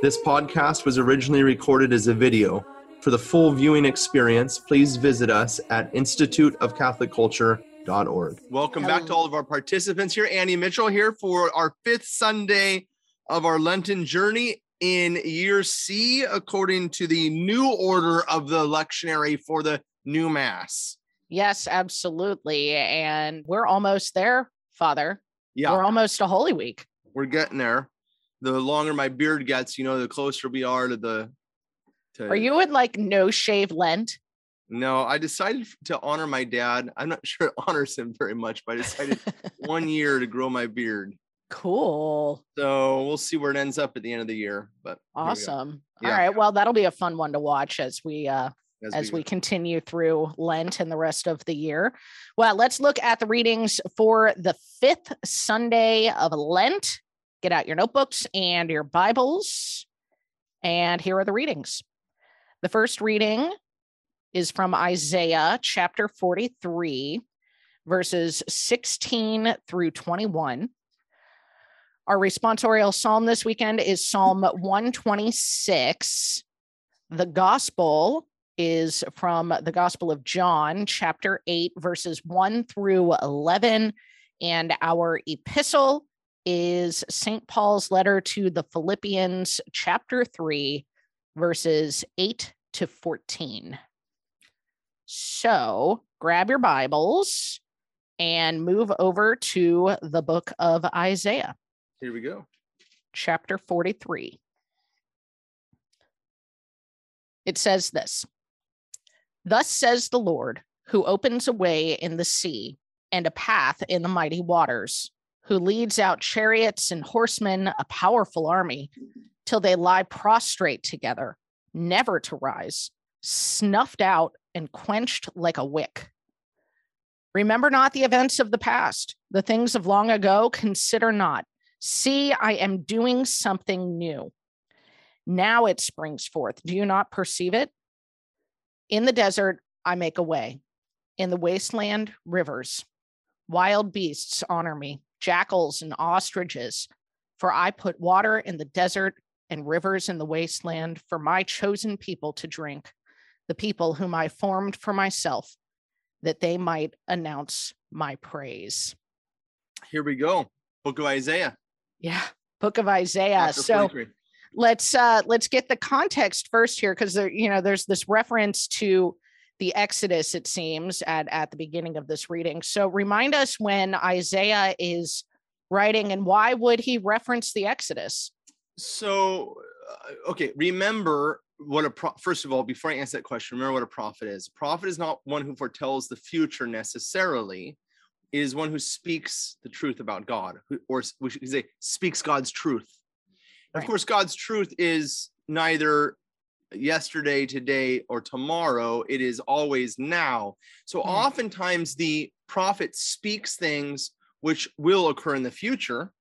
[0.00, 2.64] This podcast was originally recorded as a video.
[3.00, 8.38] For the full viewing experience, please visit us at instituteofcatholicculture.org.
[8.50, 10.28] Welcome back to all of our participants here.
[10.30, 12.86] Annie Mitchell here for our fifth Sunday
[13.28, 19.40] of our Lenten journey in year C, according to the new order of the lectionary
[19.40, 20.96] for the new Mass.
[21.28, 22.76] Yes, absolutely.
[22.76, 25.20] And we're almost there, Father.
[25.54, 26.86] Yeah, We're almost to Holy Week.
[27.14, 27.90] we're getting there.
[28.40, 31.30] The longer my beard gets, you know, the closer we are to the.
[32.14, 34.18] To, Are you in like no shave Lent?
[34.70, 36.90] No, I decided to honor my dad.
[36.96, 39.18] I'm not sure it honors him very much, but I decided
[39.58, 41.16] one year to grow my beard.
[41.50, 42.44] cool.
[42.58, 44.68] So we'll see where it ends up at the end of the year.
[44.82, 45.22] But we.
[45.22, 45.82] Awesome.
[46.02, 46.10] Yeah.
[46.10, 46.36] All right.
[46.36, 48.50] Well, that'll be a fun one to watch as we uh
[48.84, 51.94] As, as we, we continue through Lent and the rest of the year.
[52.36, 57.00] Well, let's look at the readings for the fifth Sunday of Lent.
[57.40, 59.86] Get out your notebooks and your Bibles.
[60.64, 61.84] And here are the readings.
[62.62, 63.52] The first reading
[64.32, 67.20] is from Isaiah chapter 43,
[67.86, 70.68] verses 16 through 21.
[72.08, 76.42] Our responsorial psalm this weekend is Psalm 126.
[77.10, 83.92] The gospel is from the Gospel of John, chapter 8, verses 1 through 11.
[84.40, 86.07] And our epistle
[86.50, 87.46] is St.
[87.46, 90.86] Paul's letter to the Philippians, chapter 3,
[91.36, 93.78] verses 8 to 14.
[95.04, 97.60] So grab your Bibles
[98.18, 101.54] and move over to the book of Isaiah,
[102.00, 102.46] here we go.
[103.12, 104.40] chapter 43.
[107.44, 108.24] It says this
[109.44, 112.78] Thus says the Lord, who opens a way in the sea
[113.12, 115.10] and a path in the mighty waters,
[115.48, 118.90] who leads out chariots and horsemen, a powerful army,
[119.46, 121.38] till they lie prostrate together,
[121.72, 122.90] never to rise,
[123.22, 126.10] snuffed out and quenched like a wick.
[127.34, 131.46] Remember not the events of the past, the things of long ago, consider not.
[131.80, 134.32] See, I am doing something new.
[135.26, 136.60] Now it springs forth.
[136.64, 137.70] Do you not perceive it?
[138.90, 140.60] In the desert, I make a way.
[141.16, 142.84] In the wasteland, rivers.
[143.48, 146.88] Wild beasts honor me, jackals and ostriches.
[147.38, 149.14] For I put water in the desert
[149.50, 152.90] and rivers in the wasteland for my chosen people to drink,
[153.46, 155.54] the people whom I formed for myself,
[156.22, 158.94] that they might announce my praise.
[159.90, 160.48] Here we go.
[160.84, 161.56] Book of Isaiah.
[162.00, 162.22] Yeah,
[162.60, 163.46] book of Isaiah.
[163.46, 164.06] chapter So 43.
[164.54, 168.66] let's uh let's get the context first here because there you know there's this reference
[168.66, 169.16] to
[169.58, 173.94] the exodus it seems at at the beginning of this reading so remind us when
[173.94, 175.24] isaiah is
[175.70, 178.32] writing and why would he reference the exodus
[178.78, 179.56] So,
[179.90, 183.74] uh, okay, remember what a pro- first of all, before I answer that question, remember
[183.74, 184.48] what a prophet is.
[184.48, 187.76] A prophet is not one who foretells the future necessarily.
[188.30, 192.52] It is one who speaks the truth about God, or we should say, speaks God's
[192.52, 192.88] truth.
[193.74, 196.16] Of course, God's truth is neither
[196.72, 199.02] yesterday, today, or tomorrow.
[199.08, 200.56] It is always now.
[200.84, 201.06] So, Mm.
[201.06, 206.12] oftentimes, the prophet speaks things which will occur in the future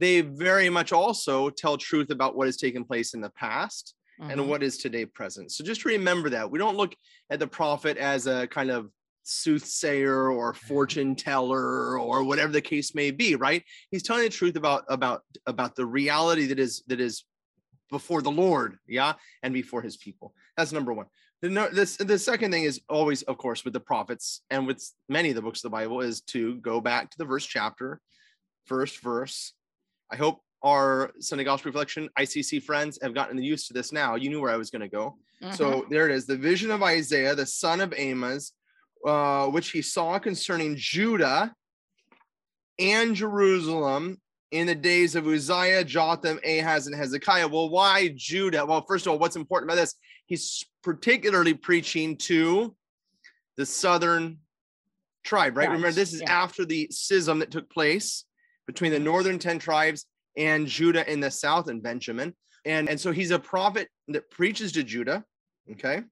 [0.00, 4.30] they very much also tell truth about what has taken place in the past Mhm.
[4.32, 5.50] and what is today present.
[5.52, 6.94] So just remember that we don't look
[7.30, 8.90] at the prophet as a kind of
[9.24, 13.64] soothsayer or fortune teller or whatever the case may be, right?
[13.90, 17.24] He's telling the truth about about about the reality that is that is
[17.90, 20.34] before the Lord, yeah, and before his people.
[20.56, 21.06] That's number one.
[21.40, 24.84] The, no, this, the second thing is always, of course, with the prophets and with
[25.08, 28.00] many of the books of the Bible is to go back to the verse chapter,
[28.66, 29.52] first verse,
[30.10, 34.16] I hope our Sunday Gospel Reflection ICC friends have gotten used to this now.
[34.16, 35.16] You knew where I was going to go.
[35.52, 38.52] So there it is the vision of Isaiah, the son of Amos,
[39.06, 41.54] uh, which he saw concerning Judah
[42.78, 47.48] and Jerusalem in the days of Uzziah, Jotham, Ahaz, and Hezekiah.
[47.48, 48.64] Well, why Judah?
[48.64, 49.94] Well, first of all, what's important about this?
[50.26, 52.74] He's particularly preaching to
[53.56, 54.38] the southern
[55.24, 55.68] tribe, right?
[55.68, 56.32] Remember, this is yeah.
[56.32, 58.24] after the schism that took place
[58.66, 60.06] between the northern 10 tribes
[60.36, 62.34] and Judah in the south and Benjamin.
[62.64, 65.24] And, and so he's a prophet that preaches to Judah.
[65.72, 66.02] Okay.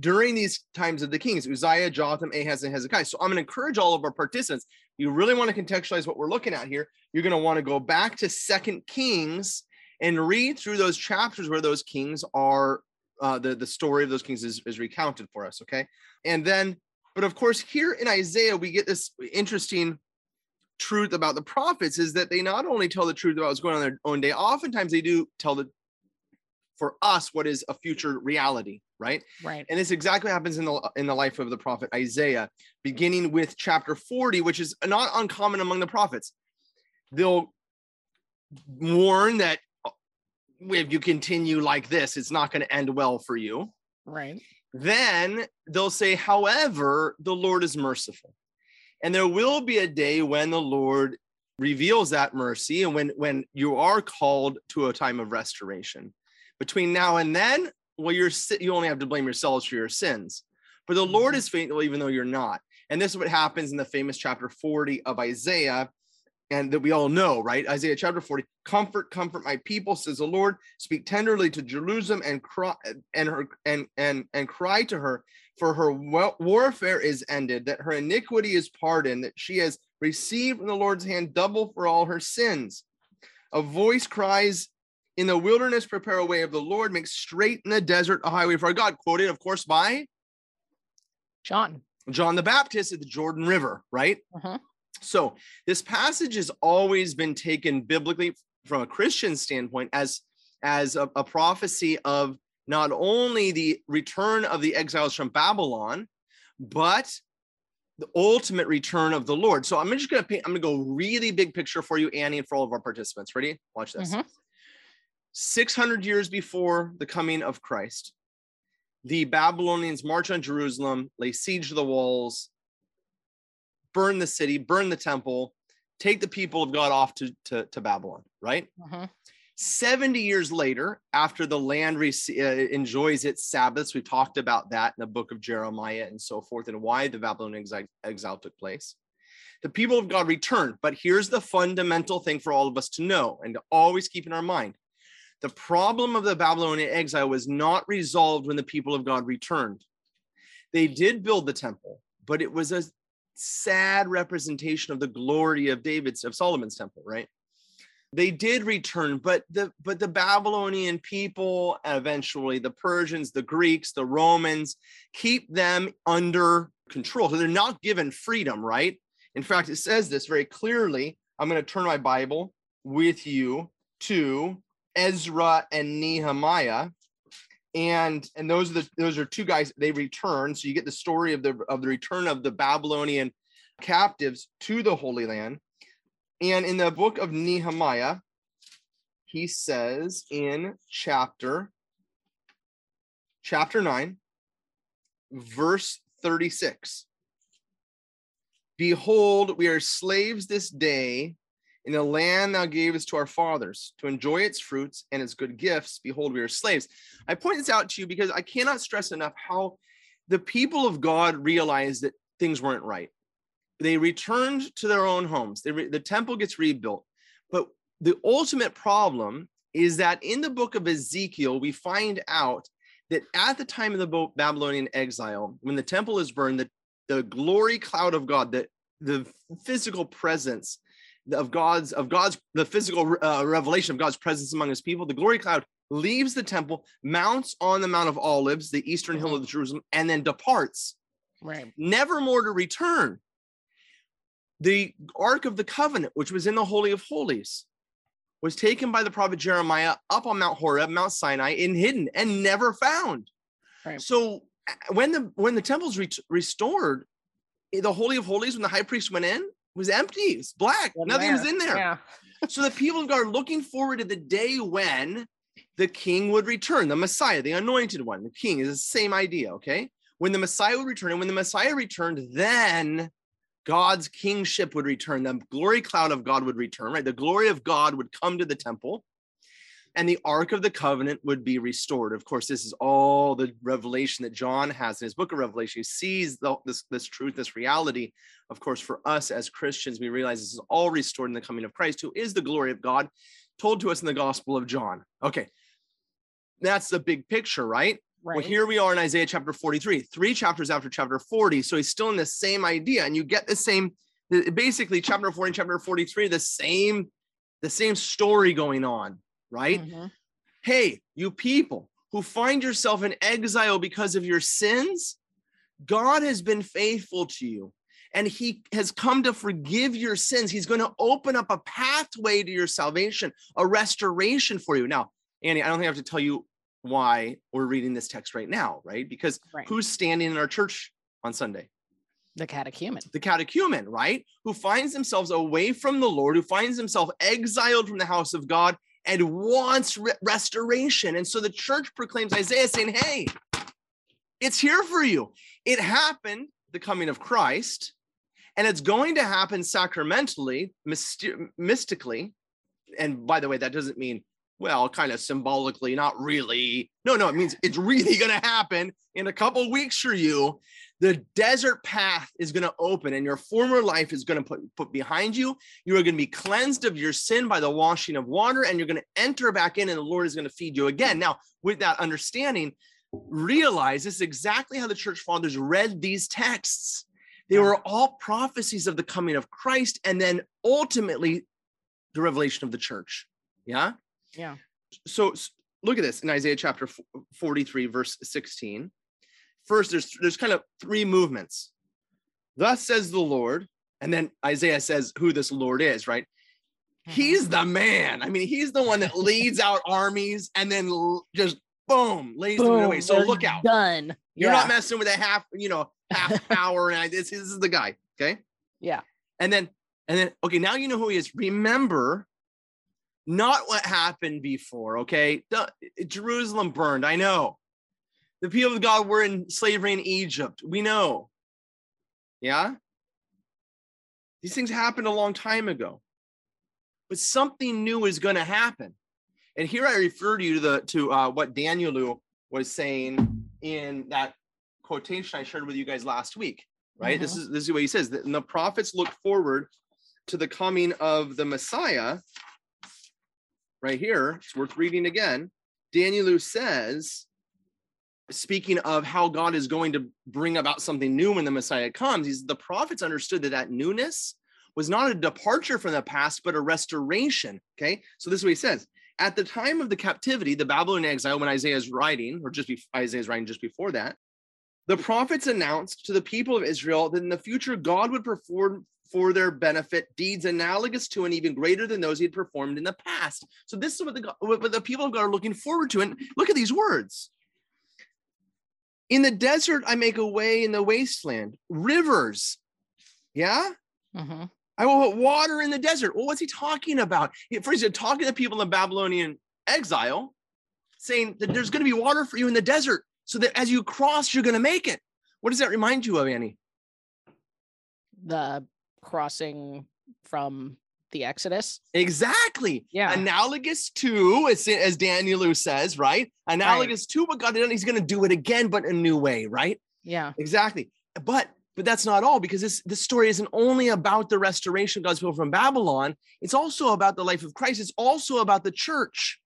[0.00, 3.04] During these times of the kings, Uzziah, Jotham, Ahaz, and Hezekiah.
[3.04, 4.66] So I'm going to encourage all of our participants.
[4.98, 6.88] You really want to contextualize what we're looking at here.
[7.12, 9.62] You're going to want to go back to Second Kings
[10.00, 12.80] and read through those chapters where those kings are
[13.20, 15.86] uh, the the story of those kings is, is recounted for us okay
[16.24, 16.76] and then
[17.16, 19.98] but of course here in isaiah we get this interesting
[20.78, 23.74] truth about the prophets is that they not only tell the truth about what's going
[23.74, 25.68] on in their own day oftentimes they do tell the
[26.78, 29.66] for us what is a future reality right Right.
[29.68, 32.48] and this exactly happens in the in the life of the prophet Isaiah,
[32.84, 36.32] beginning with chapter 40, which is not uncommon among the prophets.
[37.12, 37.52] They'll
[38.66, 39.90] warn that uh,
[40.60, 43.72] if you continue like this, it's not going to end well for you.
[44.06, 44.40] Right.
[44.74, 48.34] Then they'll say, however, the Lord is merciful.
[49.02, 51.16] And there will be a day when the Lord
[51.58, 56.12] reveals that mercy and when when you are called to a time of restoration.
[56.58, 60.44] Between now and then, well, you're you only have to blame yourselves for your sins.
[60.86, 61.38] But the Lord Mhm.
[61.38, 62.60] is faithful even though you're not.
[62.90, 65.90] And this is what happens in the famous chapter 40 of Isaiah,
[66.50, 67.68] and that we all know, right?
[67.68, 68.44] Isaiah chapter 40.
[68.64, 70.56] Comfort, comfort my people, says the Lord.
[70.78, 72.74] Speak tenderly to Jerusalem and cry
[73.14, 75.24] and her and and and cry to her,
[75.58, 80.58] for her wa- warfare is ended, that her iniquity is pardoned, that she has received
[80.58, 82.84] from the Lord's hand double for all her sins.
[83.52, 84.68] A voice cries
[85.18, 88.30] in the wilderness, prepare a way of the Lord, make straight in the desert a
[88.30, 88.96] highway for our God.
[88.98, 90.06] Quoted, of course, by
[91.42, 91.82] John.
[92.08, 94.18] John the Baptist at the Jordan River, right?
[94.34, 94.60] Mhm.
[95.00, 95.34] So
[95.66, 100.20] this passage has always been taken biblically from a Christian standpoint as
[100.62, 102.36] as a, a prophecy of
[102.68, 106.08] not only the return of the exiles from Babylon,
[106.60, 107.12] but
[107.98, 109.66] the ultimate return of the Lord.
[109.66, 112.46] So I'm just gonna paint, I'm gonna go really big picture for you, Annie, and
[112.48, 113.34] for all of our participants.
[113.34, 113.58] Ready?
[113.74, 114.12] Watch this.
[114.14, 114.24] Mhm.
[115.40, 118.12] 600 years before the coming of Christ,
[119.04, 122.50] the Babylonians march on Jerusalem, lay siege to the walls,
[123.94, 125.54] burn the city, burn the temple,
[126.00, 128.66] take the people of God off to, to, to Babylon, right?
[128.80, 129.08] Mhm.
[129.54, 134.94] 70 years later, after the land rece- uh, enjoys its Sabbaths, we talked about that
[134.98, 138.58] in the book of Jeremiah and so forth, and why the Babylonian exile, exile took
[138.58, 138.96] place.
[139.62, 143.04] The people of God returned, but here's the fundamental thing for all of us to
[143.04, 144.74] know and to always keep in our mind.
[145.42, 149.84] The problem of the Babylonian exile was not resolved when the people of God returned.
[150.72, 152.82] They did build the temple, but it was a
[153.34, 157.28] sad representation of the glory of David's of Solomon's temple, right?
[158.12, 164.06] They did return, but the but the Babylonian people, eventually the Persians, the Greeks, the
[164.06, 164.76] Romans,
[165.12, 167.28] keep them under control.
[167.28, 168.98] So they're not given freedom, right?
[169.34, 171.18] In fact, it says this very clearly.
[171.38, 172.52] I'm going to turn my Bible
[172.82, 173.70] with you
[174.00, 174.60] to
[174.98, 176.88] Ezra and Nehemiah.
[177.74, 180.54] And and those are the those are two guys they return.
[180.54, 183.32] So you get the story of the of the return of the Babylonian
[183.80, 185.58] captives to the Holy Land.
[186.40, 188.16] And in the book of Nehemiah,
[189.26, 191.70] he says in chapter
[193.42, 194.16] chapter 9
[195.30, 197.06] verse 36
[198.76, 201.34] Behold, we are slaves this day
[201.84, 205.56] in the land thou gavest to our fathers to enjoy its fruits and its good
[205.56, 206.00] gifts.
[206.02, 206.88] Behold, we are slaves.
[207.26, 209.78] I point this out to you because I cannot stress enough how
[210.28, 213.08] the people of God realized that things weren't right.
[213.80, 215.62] They returned to their own homes.
[215.64, 217.04] Re- the temple gets rebuilt.
[217.50, 217.68] But
[218.00, 222.68] the ultimate problem is that in the book of Ezekiel, we find out
[223.10, 226.68] that at the time of the Babylonian exile, when the temple is burned, the,
[227.08, 228.66] the glory cloud of God, the,
[229.00, 229.26] the
[229.64, 230.78] physical presence
[231.32, 235.06] of God's of God's the physical uh, revelation of God's presence among His people.
[235.06, 239.34] The glory cloud leaves the temple, mounts on the Mount of Olives, the eastern hill
[239.34, 240.96] of Jerusalem, and then departs,
[241.42, 241.72] Right.
[241.76, 243.20] never more to return.
[244.60, 247.64] The Ark of the Covenant, which was in the Holy of Holies,
[248.42, 252.42] was taken by the prophet Jeremiah up on Mount Horeb, Mount Sinai, and hidden and
[252.42, 253.30] never found.
[253.84, 254.00] Right.
[254.00, 254.42] So
[254.92, 257.04] when the when the temple's re- restored,
[257.72, 260.20] the Holy of Holies, when the high priest went in, was empty.
[260.20, 260.92] It's black.
[260.94, 261.76] Wasn't Nothing was in there.
[261.76, 261.96] Yeah.
[262.48, 265.26] So the people of God are looking forward to the day when
[265.76, 268.22] the king would return, the Messiah, the anointed one.
[268.24, 269.90] The king is the same idea, okay?
[270.18, 273.10] When the Messiah would return, and when the Messiah returned, then
[273.64, 275.22] God's kingship would return.
[275.22, 277.04] The glory cloud of God would return, right?
[277.04, 279.04] The glory of God would come to the temple,
[279.98, 282.12] and the Ark of the Covenant would be restored.
[282.12, 285.80] Of course, this is all the revelation that John has in his book of Revelation.
[285.80, 288.12] He sees the, this, this truth, this reality.
[288.48, 291.64] Of course, for us as Christians, we realize this is all restored in the coming
[291.64, 293.08] of Christ, who is the glory of God.
[293.58, 295.04] told to us in the Gospel of John.
[295.20, 295.48] Okay.
[296.60, 297.98] That's the big picture, right?
[298.22, 298.36] Right.
[298.36, 301.60] Well, here we are in Isaiah chapter 43, three chapters after chapter 40.
[301.62, 303.94] So he's still in the same idea, and you get the same,
[304.30, 307.10] basically, chapter 40 and chapter 43, the same,
[307.62, 309.18] the same story going on,
[309.50, 309.80] right?
[309.80, 310.10] Mhm.
[310.62, 315.16] Hey, you people who find yourself in exile because of your sins,
[315.84, 317.72] God has been faithful to you
[318.12, 320.50] and he has come to forgive your sins.
[320.50, 324.88] He's going to open up a pathway to your salvation, a restoration for you.
[324.88, 325.10] Now,
[325.44, 326.46] Annie, I don't think I have to tell you
[326.82, 329.08] why we're reading this text right now, right?
[329.08, 329.68] Because Right.
[329.68, 331.68] who's standing in our church on Sunday?
[332.36, 333.02] The catechumen.
[333.12, 334.24] the catechumen, right?
[334.44, 338.46] Who finds themselves away from the Lord, who finds himself exiled from the house of
[338.46, 338.76] God
[339.08, 341.16] and wants re- restoration.
[341.16, 343.26] And so the church proclaims Isaiah saying, Hey,
[344.40, 345.32] it's here for you.
[345.64, 347.94] It happened, the coming of Christ,
[348.56, 352.34] and it's going to happen sacramentally, mysti- mystically.
[352.98, 354.22] And by the way, that doesn't mean,
[354.58, 356.90] well, kind of symbolically, not really.
[357.04, 360.60] No, no, it means it's really going to happen in a couple weeks for you
[361.00, 364.60] the desert path is going to open and your former life is going to put,
[364.76, 365.56] put behind you.
[365.84, 368.78] You are going to be cleansed of your sin by the washing of water and
[368.78, 371.18] you're going to enter back in and the lord is going to feed you again.
[371.18, 372.72] Now with that understanding
[373.12, 377.06] realize this is exactly how the church fathers read these texts.
[377.48, 381.46] They were all prophecies of the coming of christ and then ultimately
[382.14, 383.26] the revelation of the church.
[383.66, 383.92] Yeah?
[384.36, 384.56] Yeah.
[385.06, 385.32] so
[385.82, 386.88] look at this in isaiah chapter
[387.34, 388.90] 43 verse 16
[389.68, 391.70] first there's there's kind of three movements.
[392.56, 393.68] Thus says the lord
[394.00, 396.24] and then isaiah says who this lord is right?
[397.08, 397.12] Mhm.
[397.12, 398.22] he's the man.
[398.22, 400.90] I mean he's the one that leads out armies and then
[401.36, 403.62] just boom lays them away so look out.
[403.62, 404.16] Done.
[404.34, 404.58] you're yeah.
[404.58, 407.68] not messing with a half you know half power and I, this, this is the
[407.68, 408.38] guy okay?
[408.80, 409.02] Yeah.
[409.38, 409.68] and then
[410.08, 411.34] and then okay now you know who he is.
[411.34, 412.26] Remember
[413.26, 415.42] not what happened before okay?
[416.06, 417.58] Jerusalem burned i know
[418.40, 420.62] the people of god were in slavery in egypt.
[420.64, 421.28] We know.
[422.40, 422.74] Yeah?
[424.42, 426.00] These things happened a long time ago.
[427.08, 428.94] But something new is going to happen.
[429.56, 434.08] And here i refer to you to the to uh, what daniel was saying in
[434.08, 434.34] that
[434.82, 436.64] quotation i shared with you guys last week
[436.98, 437.20] right?
[437.20, 439.68] This is this is what he says that the prophets look forward
[440.26, 442.18] to the coming of the messiah.
[443.80, 445.50] Right here it's worth reading again.
[445.92, 447.26] Daniel says
[448.30, 452.26] speaking of how god is going to bring about something new when the messiah comes
[452.26, 454.34] he's the prophets understood that that newness
[454.76, 458.02] was not a departure from the past but a restoration okay?
[458.18, 458.86] So this is what he says
[459.18, 462.68] at the time of the captivity the babylonian exile when isaiah is writing or just
[462.68, 464.16] be, isaiah's writing just before that
[464.86, 468.86] the prophets announced to the people of israel that in the future god would perform
[469.10, 472.84] for their benefit deeds analogous to and even greater than those he had performed in
[472.84, 473.46] the past.
[473.64, 476.18] So this is what the, what the people of god are looking forward to and
[476.36, 477.30] look at these words
[479.08, 482.58] in the desert, I make a way in the wasteland, rivers.
[483.34, 483.70] Yeah.
[484.14, 484.50] Mhm.
[484.76, 486.14] I will put water in the desert.
[486.14, 487.34] Well, what's he talking about?
[487.62, 490.34] First, he's talking to people in the Babylonian exile,
[490.98, 493.70] saying that there's going to be water for you in the desert so that as
[493.70, 495.00] you cross, you're going to make it.
[495.40, 496.56] What does that remind you of, Annie?
[498.24, 498.66] The
[499.02, 499.86] crossing
[500.24, 500.76] from
[501.12, 501.80] the Exodus.
[501.94, 502.84] Exactly.
[502.90, 503.12] Yeah.
[503.12, 506.32] Analogous to, as, as Daniel says, right?
[506.46, 507.70] Analogous to what God did.
[507.70, 509.80] He's going to do it again, but a new way, right?
[510.04, 510.32] Yeah.
[510.38, 510.90] Exactly.
[511.22, 515.04] But but that's not all because this this story isn't only about the restoration of
[515.04, 516.16] God's people from Babylon.
[516.40, 517.80] It's also about the life of Christ.
[517.80, 519.38] It's also about the church,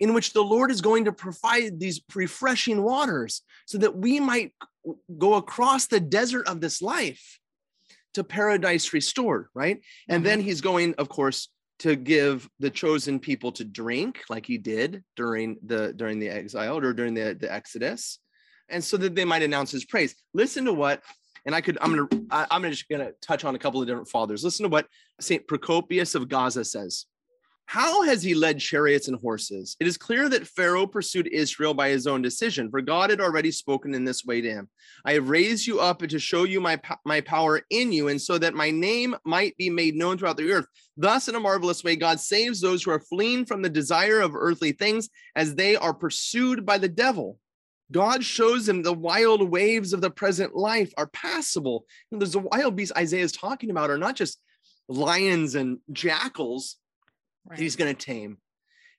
[0.00, 4.52] in which the Lord is going to provide these refreshing waters, so that we might
[5.18, 7.38] go across the desert of this life
[8.14, 9.46] to paradise restored.
[9.54, 10.24] Right, and mm-hmm.
[10.24, 11.48] then He's going, of course,
[11.80, 16.78] to give the chosen people to drink, like He did during the during the exile
[16.78, 18.18] or during the the Exodus
[18.72, 20.16] and so that they might announce his praise.
[20.34, 21.02] Listen to what,
[21.46, 24.08] and I could, I'm gonna, I, I'm just gonna touch on a couple of different
[24.08, 24.42] fathers.
[24.42, 24.86] Listen to what
[25.20, 27.06] Saint Procopius of Gaza says.
[27.66, 29.76] How has he led chariots and horses?
[29.80, 33.50] It is clear that Pharaoh pursued Israel by his own decision, for God had already
[33.50, 34.68] spoken in this way to him.
[35.06, 38.36] I have raised you up to show you my, my power in you, and so
[38.36, 40.66] that my name might be made known throughout the earth.
[40.96, 44.36] Thus, in a marvelous way, God saves those who are fleeing from the desire of
[44.36, 47.38] earthly things as they are pursued by the devil.
[47.90, 51.84] God shows him the wild waves of the present life are passable.
[52.10, 54.38] There's the wild beasts Isaiah is talking about are not just
[54.88, 56.76] lions and jackals
[57.48, 58.38] that he's going to tame.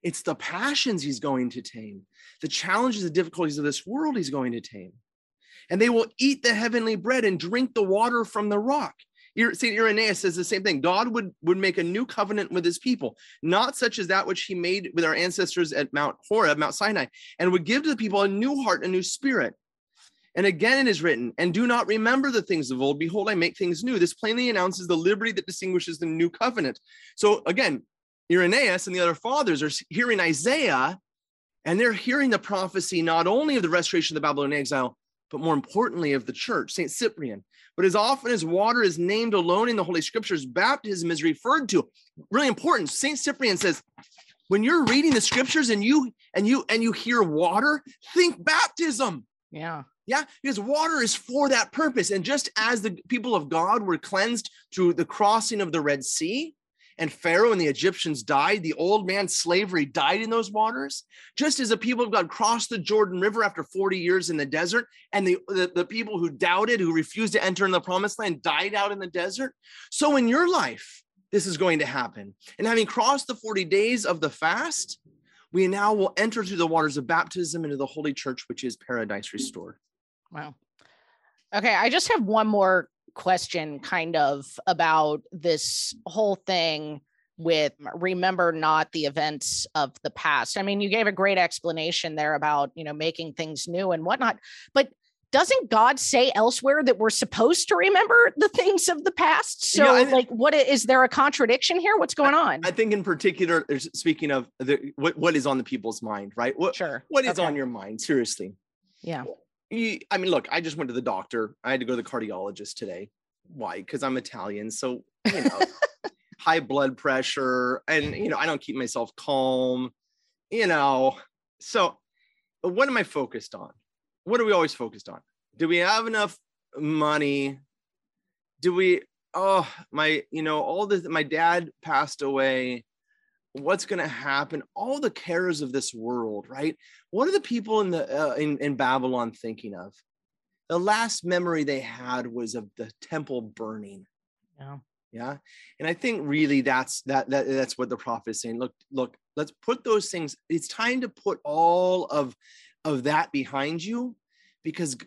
[0.02, 2.02] It's the passions he's going to tame,
[2.42, 4.94] the challenges, the difficulties of this world he's going to tame.
[5.70, 8.96] And they will eat the heavenly bread and drink the water from the rock.
[9.36, 10.82] Saint Irenaeus says the same thing.
[10.82, 14.44] God would would make a new covenant with his people, not such as that which
[14.44, 17.08] he made with our ancestors at Mount Horeb, Mount Sinai,
[17.40, 19.56] and would give to the people a new heart, a new spirit.
[20.36, 23.00] And again it is written, and do not remember the things of old.
[23.00, 23.98] Behold, I make things new.
[23.98, 26.80] This plainly announces the liberty that distinguishes the new covenant.
[27.16, 27.84] So again,
[28.32, 31.00] Irenaeus and the other fathers are hearing Isaiah,
[31.65, 34.98] and they're hearing the prophecy not only of the restoration of the Babylonian exile,
[35.32, 37.44] but more importantly of the church, Saint Cyprian.
[37.75, 41.70] But as often as water is named alone in the Holy Scriptures, baptism is referred
[41.70, 41.89] to.
[42.30, 42.89] Really important.
[42.89, 43.82] Saint Cyprian says,
[44.50, 47.82] when you're reading the scriptures and you and you and you hear water,
[48.13, 49.25] think baptism.
[49.51, 49.84] Yeah.
[50.06, 52.12] Yeah, because water is for that purpose.
[52.12, 56.03] And just as the people of God were cleansed through the crossing of the Red
[56.03, 56.53] Sea,
[56.98, 61.04] and Pharaoh and the Egyptians died, the old man slavery died in those waters,
[61.36, 64.46] just as the people of God crossed the Jordan River after 40 years in the
[64.46, 68.20] desert, and the, the, the people who doubted, who refused to enter in the promised
[68.20, 69.56] land, died out in the desert.
[69.92, 72.36] So in your life, this is going to happen.
[72.58, 75.00] And having crossed the 40 days of the fast,
[75.52, 78.76] we now will enter through the waters of baptism into the holy church, which is
[78.76, 79.78] paradise restored.
[80.32, 80.56] Wow.
[81.54, 87.01] Okay, I just have one more question kind of about this whole thing
[87.38, 90.58] with remember not the events of the past.
[90.58, 94.05] I mean, you gave a great explanation there about, you know, making things new and
[94.05, 94.38] whatnot,
[94.74, 94.89] but
[95.32, 99.65] doesn't God say elsewhere that we're supposed to remember the things of the past?
[99.65, 101.98] So, I- like, what is there a contradiction here?
[101.98, 102.62] What's going on?
[102.63, 106.53] I think in particular, speaking of the, what, what is on the people's mind, right?
[106.58, 107.03] What, sure.
[107.08, 107.43] what is Okay.
[107.43, 108.00] on your mind?
[108.00, 108.53] Seriously.
[109.01, 109.24] Yeah.
[109.74, 111.56] You- I mean, look, I just went to the doctor.
[111.63, 113.10] I had to go to the cardiologist today.
[113.48, 113.77] Why?
[113.77, 114.70] Because I'm Italian.
[114.70, 115.60] So, you know,
[116.39, 119.92] high blood pressure and, you know, I don't keep myself calm,
[120.51, 121.18] you know.
[121.60, 121.98] So,
[122.62, 123.72] what am I focused on?
[124.25, 125.22] What are we always focused on?
[125.58, 126.38] Do we have enough
[126.77, 127.60] money?
[128.62, 129.01] Do we,
[129.34, 132.86] oh, my, you know, all this, my dad passed away.
[133.53, 134.63] What's going to happen?
[134.75, 136.75] All the cares of this world, right?
[137.12, 139.94] What are the people in the uh, in, in Babylon thinking of?
[140.70, 144.07] The last memory they had was of the temple burning.
[144.59, 144.77] Yeah.
[145.11, 145.37] Yeah.
[145.79, 148.59] And I think really that's that, that that's what the prophet is saying.
[148.59, 150.35] Look, look, let's put those things.
[150.50, 152.35] It's time to put all of
[152.83, 154.16] of that behind you
[154.63, 154.98] because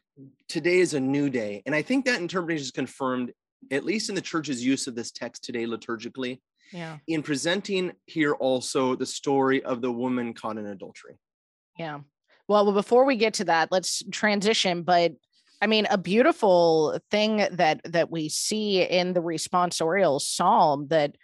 [0.49, 1.63] today is a new day.
[1.67, 3.33] And I think that interpretation is confirmed,
[3.71, 6.41] at least in the church's use of this text today liturgically,
[6.73, 6.99] Yeah.
[7.07, 11.19] in presenting here also the story of the woman caught in adultery.
[11.79, 12.01] Yeah.
[12.49, 14.83] Well, before we get to that, let's transition.
[14.83, 15.13] But
[15.61, 21.17] I mean, a beautiful thing that that we see in the responsorial psalm that,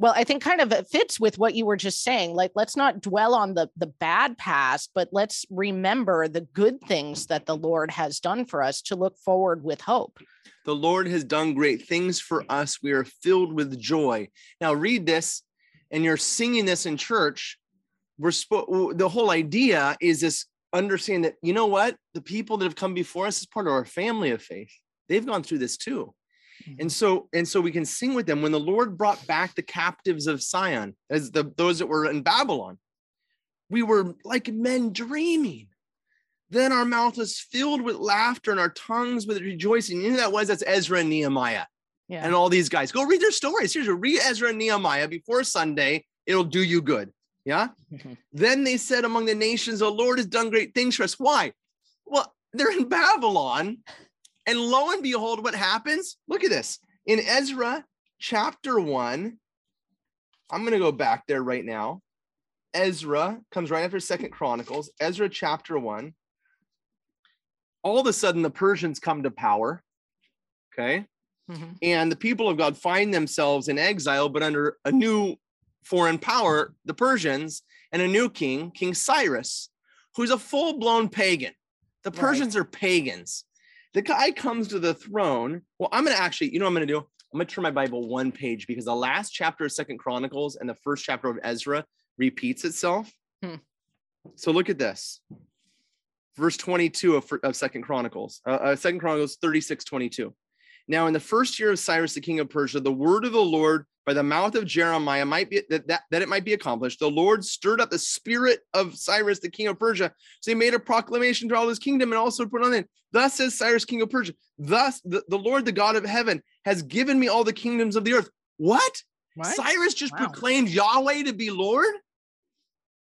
[0.00, 2.32] well, I think kind of it fits with what you were just saying.
[2.34, 7.26] Like, let's not dwell on the the bad past, but let's remember the good things
[7.26, 10.20] that the Lord has done for us to look forward with hope.
[10.64, 12.78] The Lord has done great things for us.
[12.82, 14.28] We are filled with joy.
[14.60, 15.42] Now, read this,
[15.90, 17.58] and you're singing this in church.
[18.18, 22.66] We're spo- the whole idea is this understanding that you know what the people that
[22.66, 24.70] have come before us as part of our family of faith
[25.08, 26.12] they've gone through this too
[26.78, 29.62] and so and so we can sing with them when the lord brought back the
[29.62, 32.78] captives of sion as the those that were in babylon
[33.70, 35.68] we were like men dreaming
[36.50, 40.32] then our mouth was filled with laughter and our tongues with rejoicing you know that
[40.32, 41.64] was that's ezra and nehemiah
[42.08, 42.24] Yeah.
[42.24, 46.04] and all these guys go read their stories seriously read ezra and nehemiah before sunday
[46.26, 47.12] it'll do you good
[47.44, 48.16] yeah Mhm.
[48.32, 51.18] then they said among the nations, the Lord has done great things for us.
[51.18, 51.52] Why?
[52.04, 53.78] Well, they're in Babylon.
[54.48, 56.16] And lo and behold, what happens?
[56.26, 56.78] Look at this.
[57.04, 57.84] In Ezra
[58.18, 59.38] chapter one,
[60.50, 62.00] I'm going to go back there right now.
[62.72, 64.90] Ezra comes right after Second Chronicles.
[65.00, 66.14] Ezra chapter one.
[67.82, 69.82] All of a sudden, the Persians come to power.
[70.72, 71.06] Okay
[71.50, 71.78] Mhm.
[71.82, 75.36] and the people of God find themselves in exile, but under a new
[75.82, 79.70] foreign power, the Persians, and a new king, King Cyrus,
[80.14, 81.54] who's a full blown pagan.
[82.02, 82.20] The Right.
[82.20, 83.44] Persians are pagans.
[83.98, 85.62] The guy comes to the throne.
[85.80, 86.98] Well, I'm going to actually, you know, what I'm going to do.
[86.98, 90.54] I'm going to turn my Bible one page because the last chapter of Second Chronicles
[90.54, 91.84] and the first chapter of Ezra
[92.16, 93.10] repeats itself.
[93.42, 93.56] Hmm.
[94.36, 95.20] So look at this.
[96.36, 100.32] Verse 22 of, of Second Chronicles, uh, uh, Second Chronicles 36, 22.
[100.88, 103.40] Now, in the first year of Cyrus, the king of Persia, the word of the
[103.40, 106.98] Lord by the mouth of Jeremiah might be that, that, that it might be accomplished.
[106.98, 110.10] The Lord stirred up the spirit of Cyrus, the king of Persia.
[110.40, 112.88] So he made a proclamation to all his kingdom and also put on it.
[113.12, 116.80] Thus says Cyrus, king of Persia, thus the, the Lord, the God of heaven, has
[116.82, 118.30] given me all the kingdoms of the earth.
[118.56, 119.02] What?
[119.34, 119.54] What?
[119.54, 120.20] Cyrus just Wow.
[120.20, 121.94] proclaimed Yahweh to be Lord?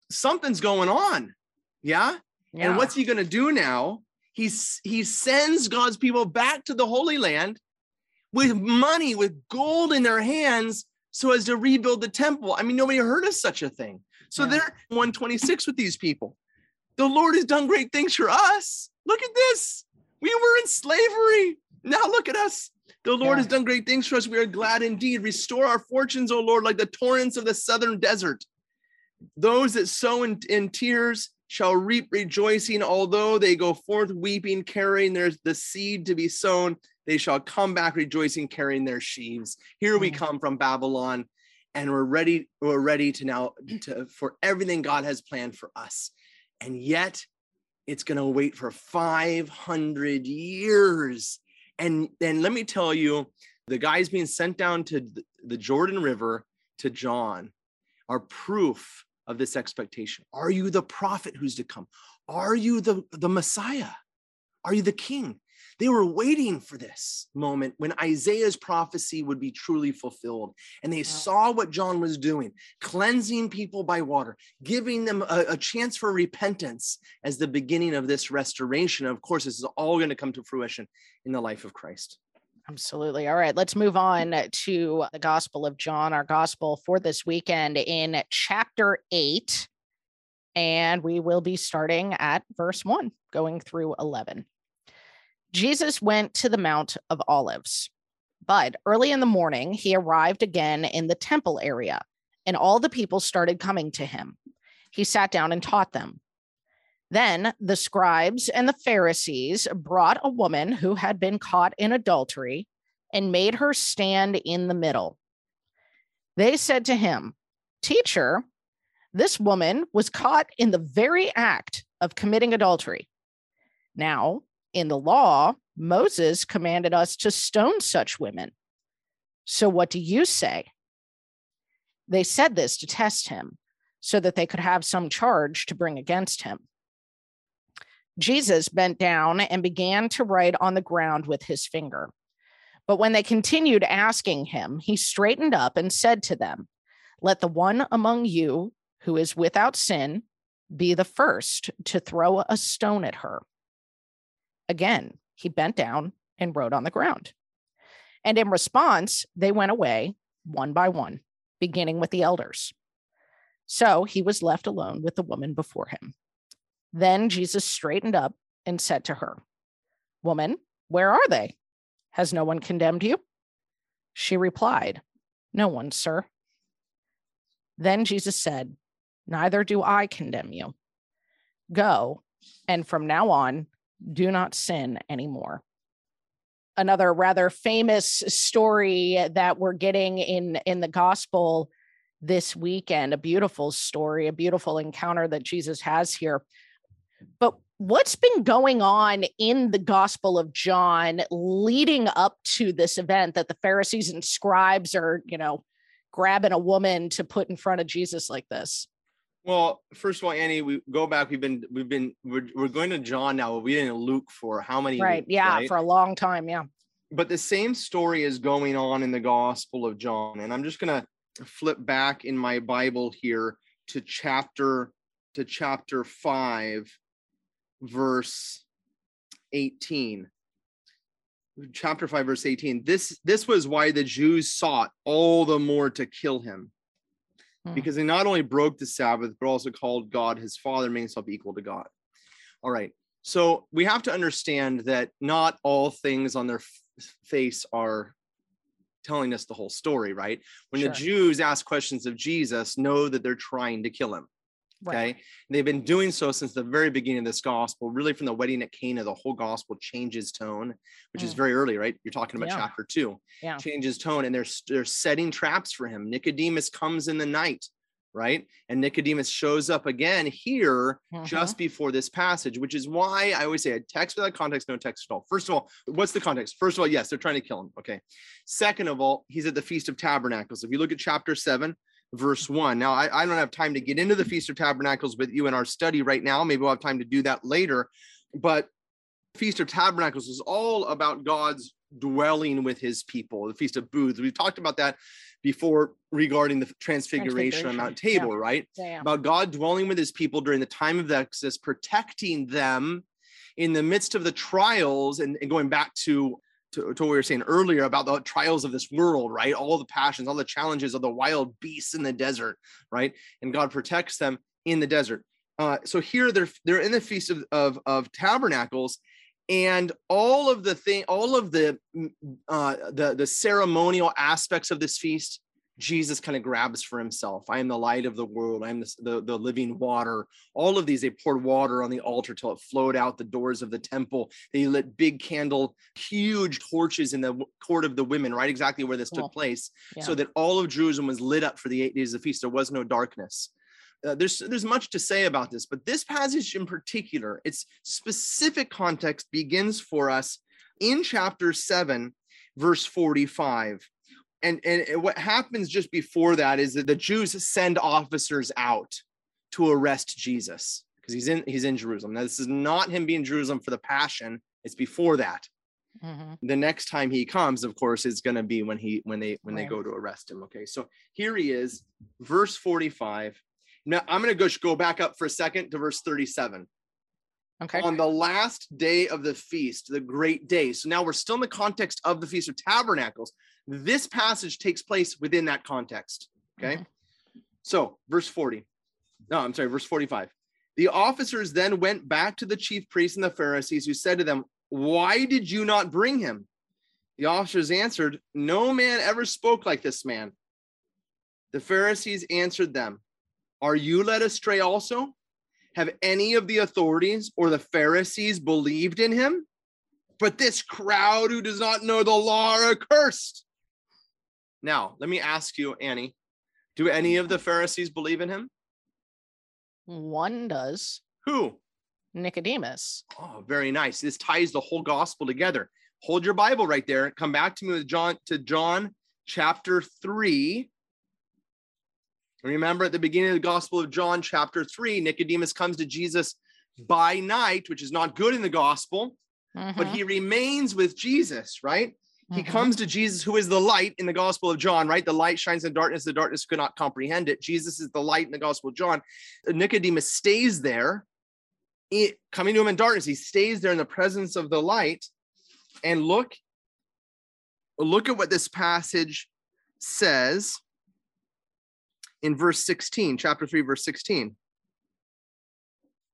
[0.09, 1.35] Something's going on.
[1.83, 2.17] Yeah.
[2.51, 2.69] Yeah.
[2.69, 4.01] And what's he going to do now?
[4.33, 7.59] He's he sends God's people back to the Holy Land
[8.31, 12.55] with money, with gold in their hands, so as to rebuild the temple.
[12.57, 14.01] I mean, nobody heard of such a thing.
[14.29, 14.49] So Yeah.
[14.51, 16.37] they're 126 with these people.
[16.97, 18.89] The Lord has done great things for us.
[19.05, 19.85] Look at this.
[20.21, 21.57] We were in slavery.
[21.83, 22.69] Now look at us.
[23.05, 23.43] The Lord Yeah.
[23.43, 24.27] has done great things for us.
[24.27, 25.23] We are glad indeed.
[25.23, 28.45] Restore our fortunes, O Lord, like the torrents of the southern desert.
[29.35, 35.13] Those that sow in, in tears shall reap rejoicing, although they go forth weeping, carrying
[35.13, 36.77] their the seed to be sown.
[37.07, 39.57] They shall come back rejoicing, carrying their sheaves.
[39.79, 40.15] Here we Mm.
[40.15, 41.25] come from Babylon,
[41.73, 42.47] and we're ready.
[42.61, 46.11] We're ready to now to, for everything God has planned for us,
[46.61, 47.25] and yet
[47.87, 51.39] it's going to wait for 500 years.
[51.79, 53.25] And then let me tell you,
[53.67, 55.09] the guys being sent down to
[55.43, 56.45] the Jordan River
[56.79, 57.51] to John
[58.07, 60.25] are proof of this expectation.
[60.33, 61.87] Are you the prophet who's to come?
[62.27, 63.91] Are you the, the Messiah?
[64.65, 65.39] Are you the king?
[65.77, 70.53] They were waiting for this moment when Isaiah's prophecy would be truly fulfilled.
[70.83, 75.57] And they saw what John was doing, cleansing people by water, giving them a, a
[75.57, 79.05] chance for repentance as the beginning of this restoration.
[79.05, 80.85] Of course, this is all going to come to fruition
[81.23, 82.17] in the life of Christ.
[82.69, 83.27] Absolutely.
[83.27, 87.77] All right, let's move on to the Gospel of John, our gospel for this weekend
[87.77, 89.67] in chapter 8.
[90.53, 94.45] And we will be starting at verse 1, going through 11.
[95.51, 97.89] Jesus went to the Mount of Olives,
[98.45, 101.99] but early in the morning, he arrived again in the temple area,
[102.45, 104.37] and all the people started coming to him.
[104.91, 106.19] He sat down and taught them.
[107.11, 112.67] Then the scribes and the Pharisees brought a woman who had been caught in adultery
[113.13, 115.17] and made her stand in the middle.
[116.37, 117.35] They said to him,
[117.81, 118.43] Teacher,
[119.13, 123.09] this woman was caught in the very act of committing adultery.
[123.95, 124.41] Now,
[124.73, 128.51] in the law, Moses commanded us to stone such women.
[129.45, 130.65] So what do you say?
[132.07, 133.57] They said this to test him
[133.99, 136.59] so that they could have some charge to bring against him.
[138.19, 142.09] Jesus bent down and began to write on the ground with his finger.
[142.85, 146.67] But when they continued asking him, he straightened up and said to them,
[147.21, 150.23] Let the one among you who is without sin
[150.75, 153.41] be the first to throw a stone at her.
[154.67, 157.33] Again, he bent down and wrote on the ground.
[158.23, 161.21] And in response, they went away one by one,
[161.59, 162.73] beginning with the elders.
[163.65, 166.15] So he was left alone with the woman before him.
[166.93, 168.33] Then Jesus straightened up
[168.65, 169.41] and said to her,
[170.23, 171.55] Woman, where are they?
[172.11, 173.17] Has no one condemned you?
[174.13, 175.01] She replied,
[175.53, 176.25] No one, sir.
[177.77, 178.75] Then Jesus said,
[179.27, 180.73] Neither do I condemn you.
[181.71, 182.23] Go,
[182.67, 183.67] and from now on,
[184.11, 185.61] do not sin anymore.
[186.75, 191.69] Another rather famous story that we're getting in, in the gospel
[192.21, 196.41] this weekend, a beautiful story, a beautiful encounter that Jesus has here.
[197.39, 203.35] But what's been going on in the Gospel of John leading up to this event
[203.35, 205.63] that the Pharisees and scribes are, you know,
[206.11, 208.87] grabbing a woman to put in front of Jesus like this?
[209.45, 211.29] Well, first of all, Annie, we go back.
[211.29, 213.57] We've been, we've been, we're, we're going to John now.
[213.57, 214.99] We didn't Luke for how many?
[214.99, 215.23] Right.
[215.23, 215.47] weeks, Yeah.
[215.55, 215.67] right?
[215.67, 216.49] For a long time.
[216.49, 216.63] Yeah.
[217.11, 220.41] but the same story is going on in the Gospel of John.
[220.41, 224.91] And I'm just going to flip back in my Bible here to chapter
[225.35, 226.85] to chapter 5
[227.81, 228.63] verse
[229.53, 230.27] 18.
[231.73, 232.83] Chapter 5 verse 18.
[232.83, 236.71] This this was why the Jews sought all the more to kill him.
[237.65, 237.73] Hmm.
[237.73, 241.27] Because he not only broke the Sabbath but also called God his father made himself
[241.27, 241.87] equal to God.
[242.63, 242.91] All right.
[243.21, 248.15] So we have to understand that not all things on their f- face are
[249.03, 250.41] telling us the whole story, right?
[250.69, 254.27] When the Jews ask questions of Jesus, know that they're trying to kill him.
[254.81, 254.95] Right.
[255.15, 255.21] Okay.
[255.49, 258.61] They've been doing so since the very beginning of this gospel, really from the wedding
[258.61, 260.73] at Cana, the whole gospel changes tone,
[261.13, 261.37] which is Mm.
[261.37, 261.99] very early, right?
[262.03, 262.57] You're talking about Yeah.
[262.57, 263.19] chapter two.
[263.43, 263.57] Yeah.
[263.57, 266.09] Changes tone, and they're they're setting traps for him.
[266.09, 267.65] Nicodemus comes in the night,
[268.13, 268.47] right?
[268.69, 271.25] And Nicodemus shows up again here Mhm.
[271.25, 274.77] just before this passage, which is why I always say a text without context, no
[274.77, 275.25] text at all.
[275.29, 276.55] First of all, what's the context?
[276.57, 277.73] First of all, yes, they're trying to kill him.
[277.77, 277.99] Okay.
[278.45, 280.63] Second of all, he's at the Feast of Tabernacles.
[280.63, 281.75] If you look at chapter seven,
[282.13, 282.79] verse one.
[282.79, 285.47] Now, I, I don't have time to get into the Feast of Tabernacles with you
[285.47, 286.43] in our study right now.
[286.43, 287.89] Maybe we'll have time to do that later.
[288.33, 288.67] But
[289.35, 294.19] Feast of Tabernacles is all about God's dwelling with his people, the Feast of Booths.
[294.19, 294.97] We've talked about that
[295.41, 298.27] before regarding the transfiguration on Mount Transfiguration, yeah.
[298.27, 298.67] Tabor, right?
[298.77, 299.01] Yeah.
[299.01, 303.03] about God dwelling with his people during the time of the Exodus, protecting them
[303.57, 306.39] in the midst of the trials, and, and going back to
[306.73, 309.53] to, to what we were saying earlier about the trials of this world, right?
[309.53, 312.57] All the passions, all the challenges of the wild beasts in the desert,
[312.91, 313.13] right?
[313.41, 315.23] And God protects them in the desert.
[315.57, 318.99] Uh, so here they're they're in the feast of, of of tabernacles,
[319.49, 322.11] and all of the thing, all of the mm,
[322.47, 325.41] uh, the the ceremonial aspects of this feast
[325.79, 327.45] Jesus kind of grabs for himself.
[327.49, 328.63] I am the light of the world.
[328.63, 330.27] I am the, the, the, living water.
[330.53, 333.61] All of these, they poured water on the altar till it flowed out the doors
[333.61, 334.29] of the temple.
[334.53, 338.49] They lit big candle, huge torches in the court of the women, right?
[338.49, 339.23] Exactly where this Cool.
[339.23, 339.71] took place.
[339.95, 340.03] Yeah.
[340.03, 342.41] So that all of Jerusalem was lit up for the eight days of the feast.
[342.41, 343.49] There was no darkness.
[344.05, 348.69] Uh, there's there's much to say about this, but this passage in particular, its specific
[348.69, 350.39] context begins for us
[350.79, 352.13] in chapter 7,
[352.55, 353.89] verse 45
[354.41, 358.93] and and what happens just before that is that the Jews send officers out
[359.53, 362.13] to arrest Jesus because he's in he's in Jerusalem.
[362.13, 364.41] Now this is not him being in Jerusalem for the passion.
[364.63, 365.47] It's before that.
[366.03, 366.37] Mhm.
[366.41, 369.37] The next time he comes, of course, is going to be when he when they
[369.41, 370.43] when they go to arrest him.
[370.43, 371.83] Okay, so here he is,
[372.21, 373.41] verse forty five.
[373.85, 376.67] Now I'm going to go go back up for a second to verse thirty seven
[377.61, 377.81] Okay.
[377.81, 380.71] on the last day of the feast, the great day.
[380.71, 383.33] So now we're still in the context of the Feast of Tabernacles.
[383.71, 386.29] This passage takes place within that context.
[386.57, 386.77] Okay.
[386.77, 386.87] Mhm.
[387.61, 388.65] So, verse 40.
[389.29, 390.31] No, I'm sorry, verse 45.
[390.75, 394.23] The officers then went back to the chief priests and the Pharisees, who said to
[394.23, 396.47] them, Why did you not bring him?
[397.19, 400.35] The officers answered, No man ever spoke like this man.
[401.51, 403.03] The Pharisees answered them,
[403.61, 405.13] Are you led astray also?
[405.75, 409.45] Have any of the authorities or the Pharisees believed in him?
[410.17, 413.45] But this crowd who does not know the law are accursed.
[414.61, 416.15] Now, let me ask you, Annie,
[416.75, 418.49] do any of the Pharisees believe in him?
[419.85, 421.01] One does.
[421.25, 421.59] Who?
[422.13, 423.03] Nicodemus.
[423.19, 424.01] Oh, very nice.
[424.01, 425.69] This ties the whole gospel together.
[426.03, 427.11] Hold your Bible right there.
[427.11, 428.93] Come back to me with John to John
[429.25, 430.69] chapter 3.
[432.43, 436.35] Remember at the beginning of the Gospel of John, chapter 3, Nicodemus comes to Jesus
[436.87, 439.17] by night, which is not good in the gospel,
[439.53, 439.91] but Mhm.
[439.93, 441.95] he remains with Jesus, right?
[442.31, 442.47] He Mhm.
[442.47, 445.03] comes to Jesus, who is the light in the Gospel of John, right?
[445.03, 447.41] The light shines in darkness, the darkness could not comprehend it.
[447.41, 449.01] Jesus is the light in the Gospel of John.
[449.47, 451.07] Nicodemus stays there,
[452.31, 453.05] coming to him in darkness.
[453.05, 455.07] He stays there in the presence of the light.
[455.83, 456.35] And look,
[457.79, 459.27] look at what this passage
[459.79, 460.59] says
[462.21, 464.35] in verse 16, chapter 3, verse 16.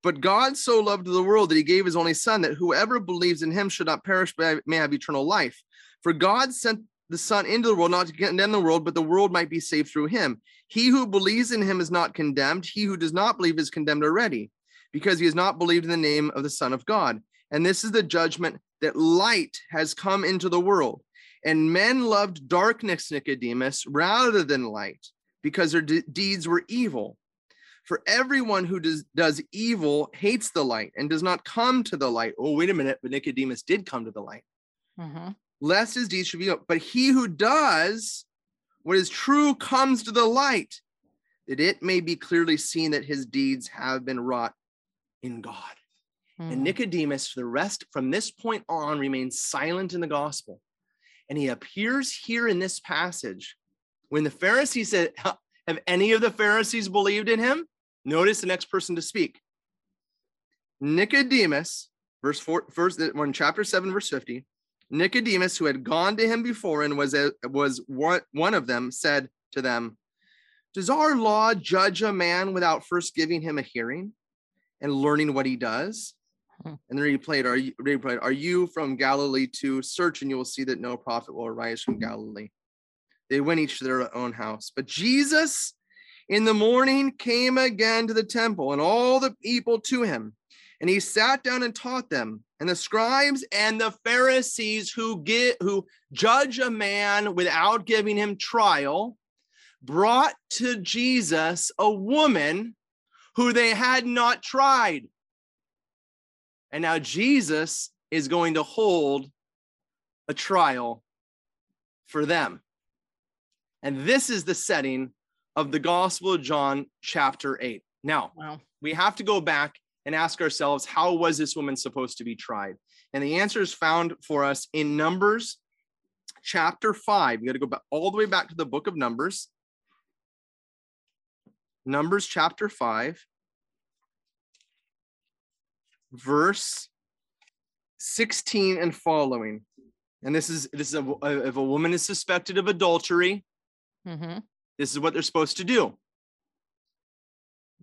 [0.06, 3.42] But God so loved the world that he gave his only son that whoever believes
[3.42, 5.60] in him should not perish but may have eternal life.
[6.04, 9.02] For God sent the Son into the world not to condemn the world, but the
[9.02, 10.44] world might be saved through him.
[10.68, 12.68] He who believes in him is not condemned.
[12.72, 14.52] He who does not believe is condemned already,
[14.94, 17.20] because he has not believed in the name of the Son of God.
[17.50, 21.02] And this is the judgment that light has come into the world.
[21.44, 25.04] And men loved darkness, Nicodemus, rather than light,
[25.42, 27.18] because their de- deeds were evil.
[27.86, 32.10] For everyone who does, does evil hates the light and does not come to the
[32.10, 32.34] light.
[32.38, 34.44] Oh, wait a minute, but Nicodemus did come to the light
[35.00, 35.36] Mhm.
[35.62, 36.64] lest his deeds should be known.
[36.68, 38.26] But he who does
[38.82, 40.82] what is true comes to the light,
[41.48, 44.56] that it may be clearly seen that his deeds have been wrought
[45.22, 45.76] in God.
[46.38, 46.64] And Mhm.
[46.64, 50.62] Nicodemus, for the rest from this point on, remains silent in the gospel.
[51.30, 53.58] And he appears here in this passage
[54.10, 57.68] when the Pharisees said, Have any of the Pharisees believed in him?
[58.06, 59.42] Notice the next person to speak.
[60.80, 61.90] Nicodemus,
[62.24, 64.46] verse four, verse one, chapter 7, verse 50.
[64.92, 68.92] Nicodemus, who had gone to him before and was a, was one, one of them,
[68.92, 69.98] said to them,
[70.76, 74.14] Does our law judge a man without first giving him a hearing
[74.82, 76.14] and learning what he does?
[76.64, 76.76] Hmm.
[76.90, 80.38] And then he played, Are you replied, Are you from Galilee to search and you
[80.38, 82.50] will see that no prophet will arise from Galilee?
[83.32, 84.72] They went each to their own house.
[84.76, 85.74] But Jesus
[86.28, 90.34] in the morning came again to the temple and all the people to him.
[90.82, 92.44] And he sat down and taught them.
[92.60, 98.38] And the scribes and the Pharisees who get who judge a man without giving him
[98.38, 99.18] trial
[99.82, 102.76] brought to Jesus a woman
[103.36, 105.08] who they had not tried.
[106.72, 109.30] And now Jesus is going to hold
[110.28, 111.04] a trial
[112.08, 112.62] for them.
[113.84, 115.12] And this is the setting
[115.56, 117.84] of the Gospel of John, chapter 8.
[118.04, 118.62] Now, Wow.
[118.82, 122.36] we have to go back and ask ourselves, how was this woman supposed to be
[122.36, 122.76] tried?
[123.14, 125.58] And the answer is found for us in Numbers
[126.44, 127.42] chapter 5.
[127.42, 129.48] You got to go back all the way back to the book of Numbers.
[131.88, 133.24] Numbers chapter 5,
[136.12, 136.90] verse
[138.00, 139.66] 16 and following.
[140.24, 141.16] And this is this is a,
[141.48, 143.46] if a woman is suspected of adultery,
[144.08, 144.44] Mhm.
[144.78, 145.98] This is what they're supposed to do.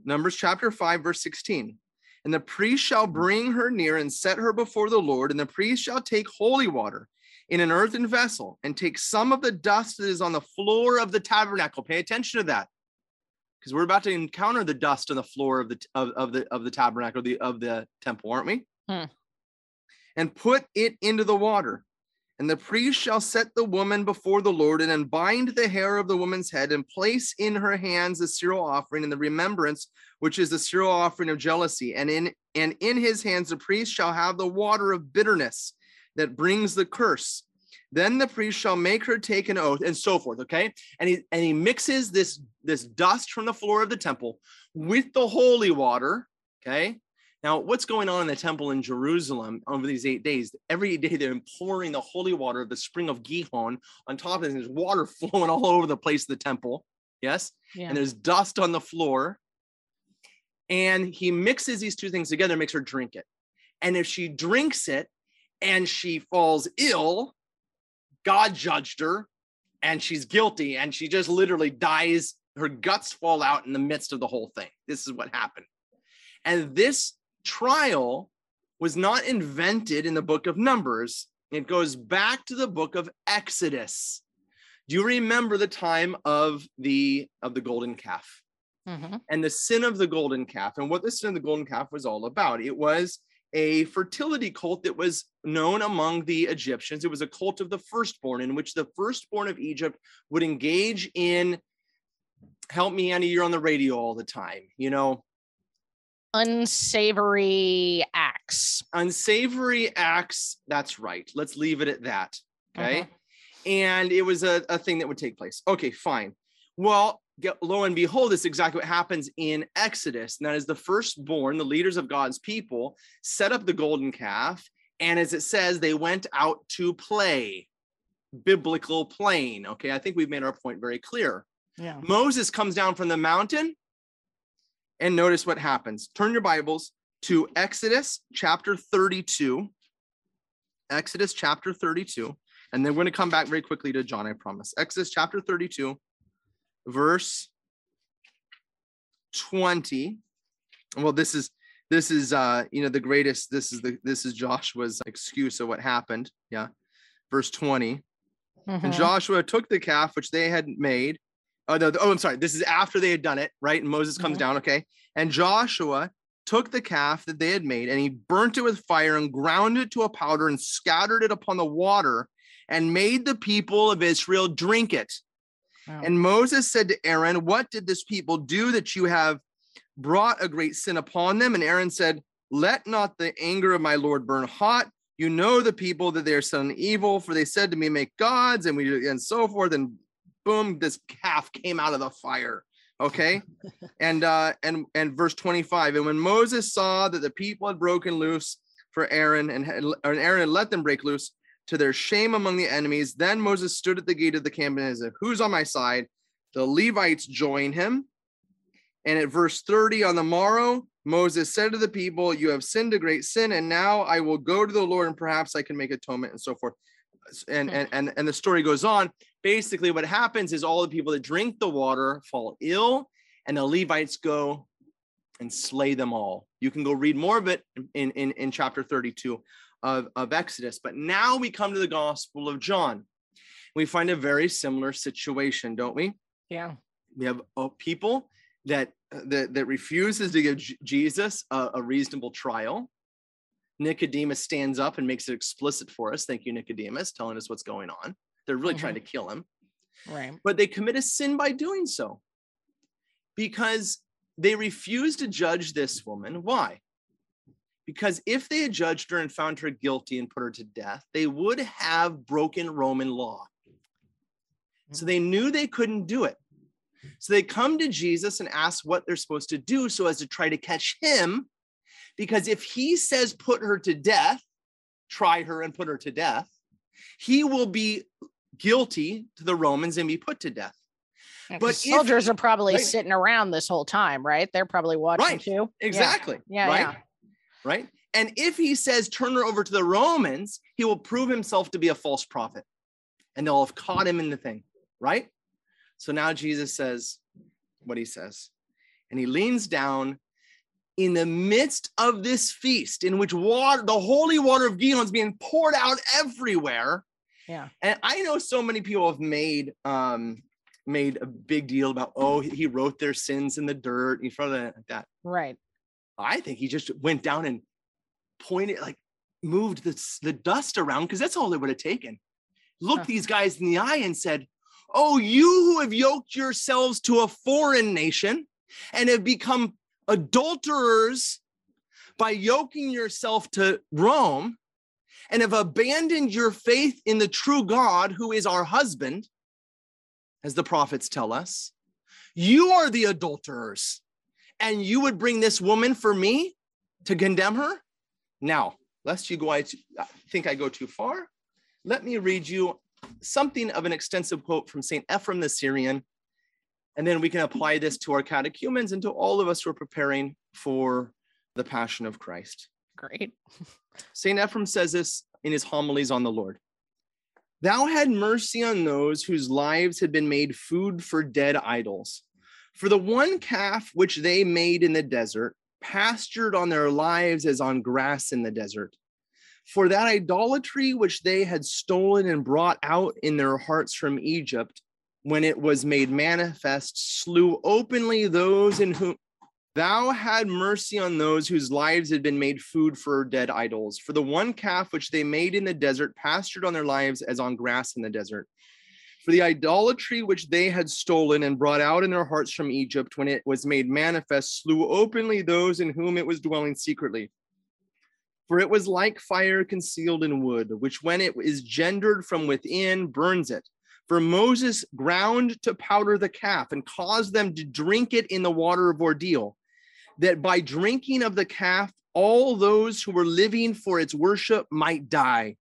[0.05, 1.77] Numbers chapter 5, verse 16.
[2.25, 5.47] And the priest shall bring her near and set her before the Lord, and the
[5.47, 7.09] priest shall take holy water
[7.49, 10.99] in an earthen vessel and take some of the dust that is on the floor
[10.99, 11.83] of the tabernacle.
[11.83, 12.69] Pay attention to that.
[13.59, 16.47] Because we're about to encounter the dust on the floor of the of, of the
[16.53, 18.65] of the tabernacle, the of the temple, aren't we?
[18.89, 19.05] Hmm.
[20.17, 21.85] And put it into the water.
[22.39, 26.09] And the priest shall set the woman before the Lord and unbind the hair of
[26.09, 30.39] the woman's head and place in her hands the cereal offering and the remembrance, which
[30.39, 31.95] is the cereal offering of jealousy.
[31.95, 35.75] And in and in his hands the priest shall have the water of bitterness
[36.17, 37.45] that brings the curse.
[37.93, 40.41] Then the priest shall make her take an oath and so forth.
[40.41, 40.73] Okay.
[40.99, 44.39] And he and he mixes this this dust from the floor of the temple
[44.75, 46.27] with the holy water.
[46.67, 46.99] Okay.
[47.43, 50.55] Now, what's going on in the temple in Jerusalem over these eight days?
[50.71, 54.45] Every day they're pouring the holy water of the spring of Gihon on top of
[54.45, 54.51] it.
[54.51, 56.85] and There's water flowing all over the place of the temple.
[57.21, 57.51] Yes.
[57.75, 57.89] Yeah.
[57.89, 59.39] And there's dust on the floor.
[60.69, 63.25] And he mixes these two things together, makes her drink it.
[63.81, 65.09] And if she drinks it
[65.61, 67.35] and she falls ill,
[68.25, 69.27] God judged her
[69.83, 72.35] and she's guilty and she just literally dies.
[72.57, 74.69] Her guts fall out in the midst of the whole thing.
[74.87, 75.67] This is what happened.
[76.45, 78.31] And this trial
[78.81, 81.29] was not invented in the book of Numbers.
[81.51, 84.23] It goes back to the book of Exodus.
[84.89, 88.43] Do you remember the time of the of the golden calf
[88.89, 89.21] Mhm.
[89.29, 91.93] and the sin of the golden calf and what the sin of the golden calf
[91.93, 92.61] was all about?
[92.61, 93.21] It was
[93.53, 97.05] a fertility cult that was known among the Egyptians.
[97.05, 99.99] It was a cult of the firstborn in which the firstborn of Egypt
[100.31, 101.61] would engage in
[102.71, 105.23] help me Annie you're on the radio all the time you know
[106.35, 108.83] Unsavory acts.
[108.93, 111.31] unsavory acts that's right.
[111.35, 112.37] Let's leave it at that
[112.79, 113.01] okay?
[113.03, 113.09] Mhm.
[113.67, 115.63] and it was a, a thing that would take place.
[115.69, 116.35] Okay fine.
[116.77, 120.39] Well get, lo and behold this is exactly what happens in exodus.
[120.41, 124.67] And that is the firstborn the leaders of god's people set up the golden calf
[125.01, 127.69] and as it says they went out to play.
[128.45, 129.93] Biblical playing okay?
[129.93, 131.45] I think we've made our point very clear.
[131.79, 132.01] Yeah.
[132.03, 133.75] Moses comes down from the mountain
[135.01, 136.09] and notice what happens.
[136.15, 139.69] Turn your Bibles to Exodus chapter 32.
[140.91, 142.37] Exodus chapter 32.
[142.73, 144.73] And then we're going to come back very quickly to John, I promise.
[144.79, 145.99] Exodus chapter 32,
[146.87, 147.49] verse
[149.37, 150.19] 20.
[150.97, 151.51] Well, this is
[151.91, 155.69] this is uh you know the greatest this is the this is Joshua's excuse of
[155.69, 156.31] what happened.
[156.51, 156.69] Yeah.
[157.31, 158.03] Verse 20.
[158.67, 158.93] And Mhm.
[158.97, 161.19] Joshua took the calf which they had made.
[161.69, 162.37] Oh no, oh, I'm sorry.
[162.37, 163.81] This is after they had done it, right?
[163.81, 164.41] And Moses comes Mhm.
[164.41, 164.85] down, okay?
[165.15, 166.11] And Joshua
[166.45, 169.79] took the calf that they had made and he burnt it with fire and ground
[169.79, 172.29] it to a powder and scattered it upon the water
[172.69, 175.13] and made the people of Israel drink it.
[175.87, 176.01] Wow.
[176.05, 179.39] And Moses said to Aaron, What did this people do that you have
[179.97, 181.55] brought a great sin upon them?
[181.55, 184.91] And Aaron said, Let not the anger of my Lord burn hot.
[185.19, 188.17] You know the people that they are son evil, for they said to me, Make
[188.17, 189.73] gods, and we and so forth.
[189.75, 189.93] And
[190.45, 192.65] boom, this calf came out of the fire.
[193.01, 193.43] Okay.
[194.01, 195.97] and uh and and verse 25.
[195.97, 198.59] And when Moses saw that the people had broken loose
[198.93, 201.33] for Aaron and, had, and Aaron had let them break loose,
[201.69, 203.15] to their shame among the enemies.
[203.15, 206.07] Then Moses stood at the gate of the camp and said, Who's on my side?
[206.55, 208.07] The Levites join him.
[209.05, 212.95] And at verse 30, on the morrow, Moses said to the people, You have sinned
[212.95, 215.77] a great sin, and now I will go to the Lord, and perhaps I can
[215.77, 216.75] make atonement, and so forth.
[217.49, 217.77] And hmm.
[217.77, 219.11] and and, and the story goes on.
[219.43, 223.11] Basically, what happens is all the people that drink the water fall ill,
[223.47, 224.67] and the Levites go
[225.41, 226.47] and slay them all.
[226.61, 229.43] You can go read more of it in, in, in chapter 32
[229.83, 230.79] of, of Exodus.
[230.79, 233.05] But now we come to the Gospel of John.
[233.75, 236.15] We find a very similar situation, don't we?
[236.49, 236.73] yeah.
[237.17, 238.31] We have a people
[238.67, 242.89] that, that that refuses to give Jesus a, a reasonable trial.
[243.83, 246.25] Nicodemus stands up and makes it explicit for us.
[246.25, 248.15] Thank you, Nicodemus, telling us what's going on.
[248.47, 249.07] They're really trying to mm-hmm.
[249.07, 249.45] kill him
[250.09, 250.33] Right.
[250.43, 252.21] but they commit a sin by doing so
[253.37, 253.99] because
[254.39, 256.43] they refuse to judge this woman.
[256.43, 256.81] Why?
[257.87, 261.05] Because if they had judged her and found her guilty and put her to death,
[261.13, 263.47] they would have broken Roman law.
[264.93, 266.37] So they knew they couldn't do it.
[267.19, 270.27] So they come to Jesus and ask what they're supposed to do so as to
[270.27, 271.49] try to catch him.
[272.17, 274.43] Because if he says, put her to death,
[275.09, 276.49] try her and put her to death,
[277.19, 278.05] he will be
[278.59, 280.77] guilty to the Romans and be put to death.
[281.51, 282.83] Yeah, But 'cause if- soldiers are probably right.
[282.85, 284.49] sitting around this whole time, right?
[284.53, 285.41] They're probably watching Right.
[285.41, 285.51] too.
[285.81, 285.87] Yeah.
[285.89, 286.39] Exactly.
[286.49, 286.81] Yeah, right.
[286.81, 286.97] yeah.
[287.65, 287.89] Right.
[288.15, 291.79] And if he says, turn her over to the Romans, he will prove himself to
[291.79, 292.65] be a false prophet.
[293.37, 294.65] And they'll have caught him in the thing,
[295.01, 295.29] right?
[295.97, 297.19] So now Jesus says
[297.85, 298.51] what he says.
[299.11, 300.19] And he leans down
[300.97, 305.11] in the midst of this feast in which water, the holy water of Gihon is
[305.11, 307.05] being poured out everywhere.
[307.49, 307.69] Yeah.
[307.81, 310.43] And I know so many people have made um
[310.87, 314.55] made a big deal about oh he wrote their sins in the dirt in front
[314.55, 315.07] of like that.
[315.25, 315.57] Right.
[316.19, 317.63] I think he just went down and
[318.41, 318.97] pointed like
[319.43, 322.19] moved the, the dust around because that's all they would have taken.
[322.81, 323.09] Looked Huh.
[323.09, 324.47] these guys in the eye and said,
[324.93, 328.47] "Oh, you who have yoked yourselves to a foreign nation
[328.93, 329.75] and have become
[330.13, 331.41] adulterers
[332.19, 334.57] by yoking yourself to Rome
[335.31, 339.29] and have abandoned your faith in the true God who is our husband,
[340.45, 341.73] as the prophets tell us,
[342.35, 344.01] you are the adulterers.
[344.61, 346.55] And you would bring this woman for me
[347.07, 347.81] to condemn her?
[348.41, 351.29] Now, lest you go, I I uh, think I go too far,
[351.85, 352.79] let me read you
[353.21, 355.05] something of an extensive quote from St.
[355.13, 356.05] Ephraim the Syrian,
[356.97, 359.71] and then we can apply this to our catechumens and to all of us who
[359.71, 361.13] are preparing for
[361.55, 362.69] the Passion of Christ.
[362.97, 363.33] Great.
[364.13, 364.39] St.
[364.39, 366.59] Ephraim says this in his homilies on the Lord.
[367.63, 372.23] Thou had mercy on those whose lives had been made food for dead idols.
[372.75, 377.61] For the one calf which they made in the desert pastured on their lives as
[377.61, 378.97] on grass in the desert.
[379.67, 384.83] For that idolatry which they had stolen and brought out in their hearts from Egypt,
[385.23, 389.17] when it was made manifest, slew openly those in whom
[389.75, 393.99] Thou had mercy on those whose lives had been made food for dead idols.
[393.99, 397.41] For the one calf which they made in the desert pastured on their lives as
[397.41, 398.49] on grass in the desert.
[399.25, 403.17] For the idolatry which they had stolen and brought out in their hearts from Egypt
[403.17, 407.31] when it was made manifest slew openly those in whom it was dwelling secretly.
[408.49, 413.07] For it was like fire concealed in wood, which when it is gendered from within
[413.07, 413.67] burns it.
[414.13, 418.51] For Moses ground to powder the calf and caused them to drink it in the
[418.51, 419.57] water of ordeal
[420.19, 425.09] that by drinking of the calf, all those who were living for its worship might
[425.09, 425.57] die.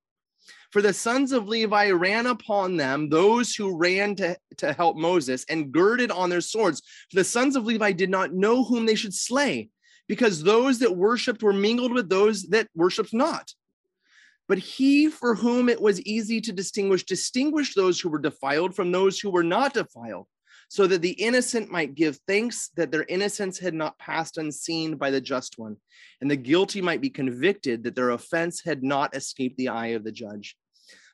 [0.72, 5.46] For the sons of Levi ran upon them, those who ran to, to help Moses,
[5.48, 6.82] and girded on their swords.
[7.10, 9.70] For the sons of Levi did not know whom they should slay,
[10.10, 13.54] because those that worshipped were mingled with those that worshipped not.
[14.52, 18.92] But he for whom it was easy to distinguish, distinguished those who were defiled from
[18.92, 20.28] those who were not defiled
[20.68, 25.10] so that the innocent might give thanks that their innocence had not passed unseen by
[25.10, 25.78] the just one,
[26.20, 30.04] and the guilty might be convicted that their offense had not escaped the eye of
[30.04, 30.58] the judge.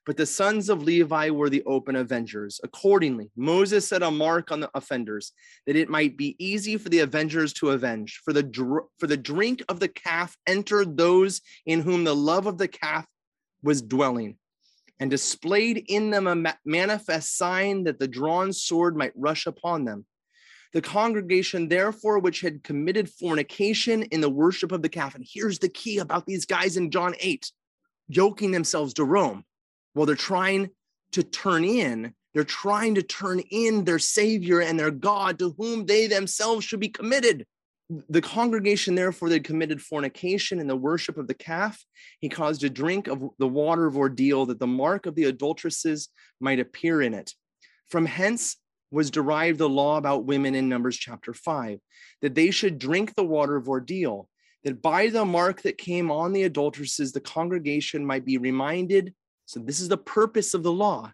[0.07, 2.59] But the sons of Levi were the open avengers.
[2.63, 5.31] Accordingly, Moses set a mark on the offenders,
[5.67, 8.19] that it might be easy for the avengers to avenge.
[8.25, 12.47] For the, dr- for the drink of the calf entered those in whom the love
[12.47, 13.05] of the calf
[13.63, 14.37] was dwelling
[14.99, 20.05] and displayed in them a manifest sign that the drawn sword might rush upon them.
[20.73, 25.59] The congregation, therefore, which had committed fornication in the worship of the calf, and here's
[25.59, 27.51] the key about these guys in John 8
[28.09, 29.43] yoking themselves to Rome.
[29.93, 30.69] Well, they're trying
[31.13, 35.85] to turn in, they're trying to turn in their Savior and their God to whom
[35.85, 37.45] they themselves should be committed.
[37.89, 41.81] The congregation, therefore, they committed fornication in the worship of the calf.
[42.19, 46.09] He caused a drink of the water of ordeal that the mark of the adulteresses
[46.41, 47.33] might appear in it.
[47.89, 48.57] From hence
[48.91, 51.79] was derived the law about women in Numbers chapter 5,
[52.21, 54.29] that they should drink the water of ordeal,
[54.63, 59.13] that by the mark that came on the adulteresses, the congregation might be reminded.
[59.45, 61.11] So, this is the purpose of the law,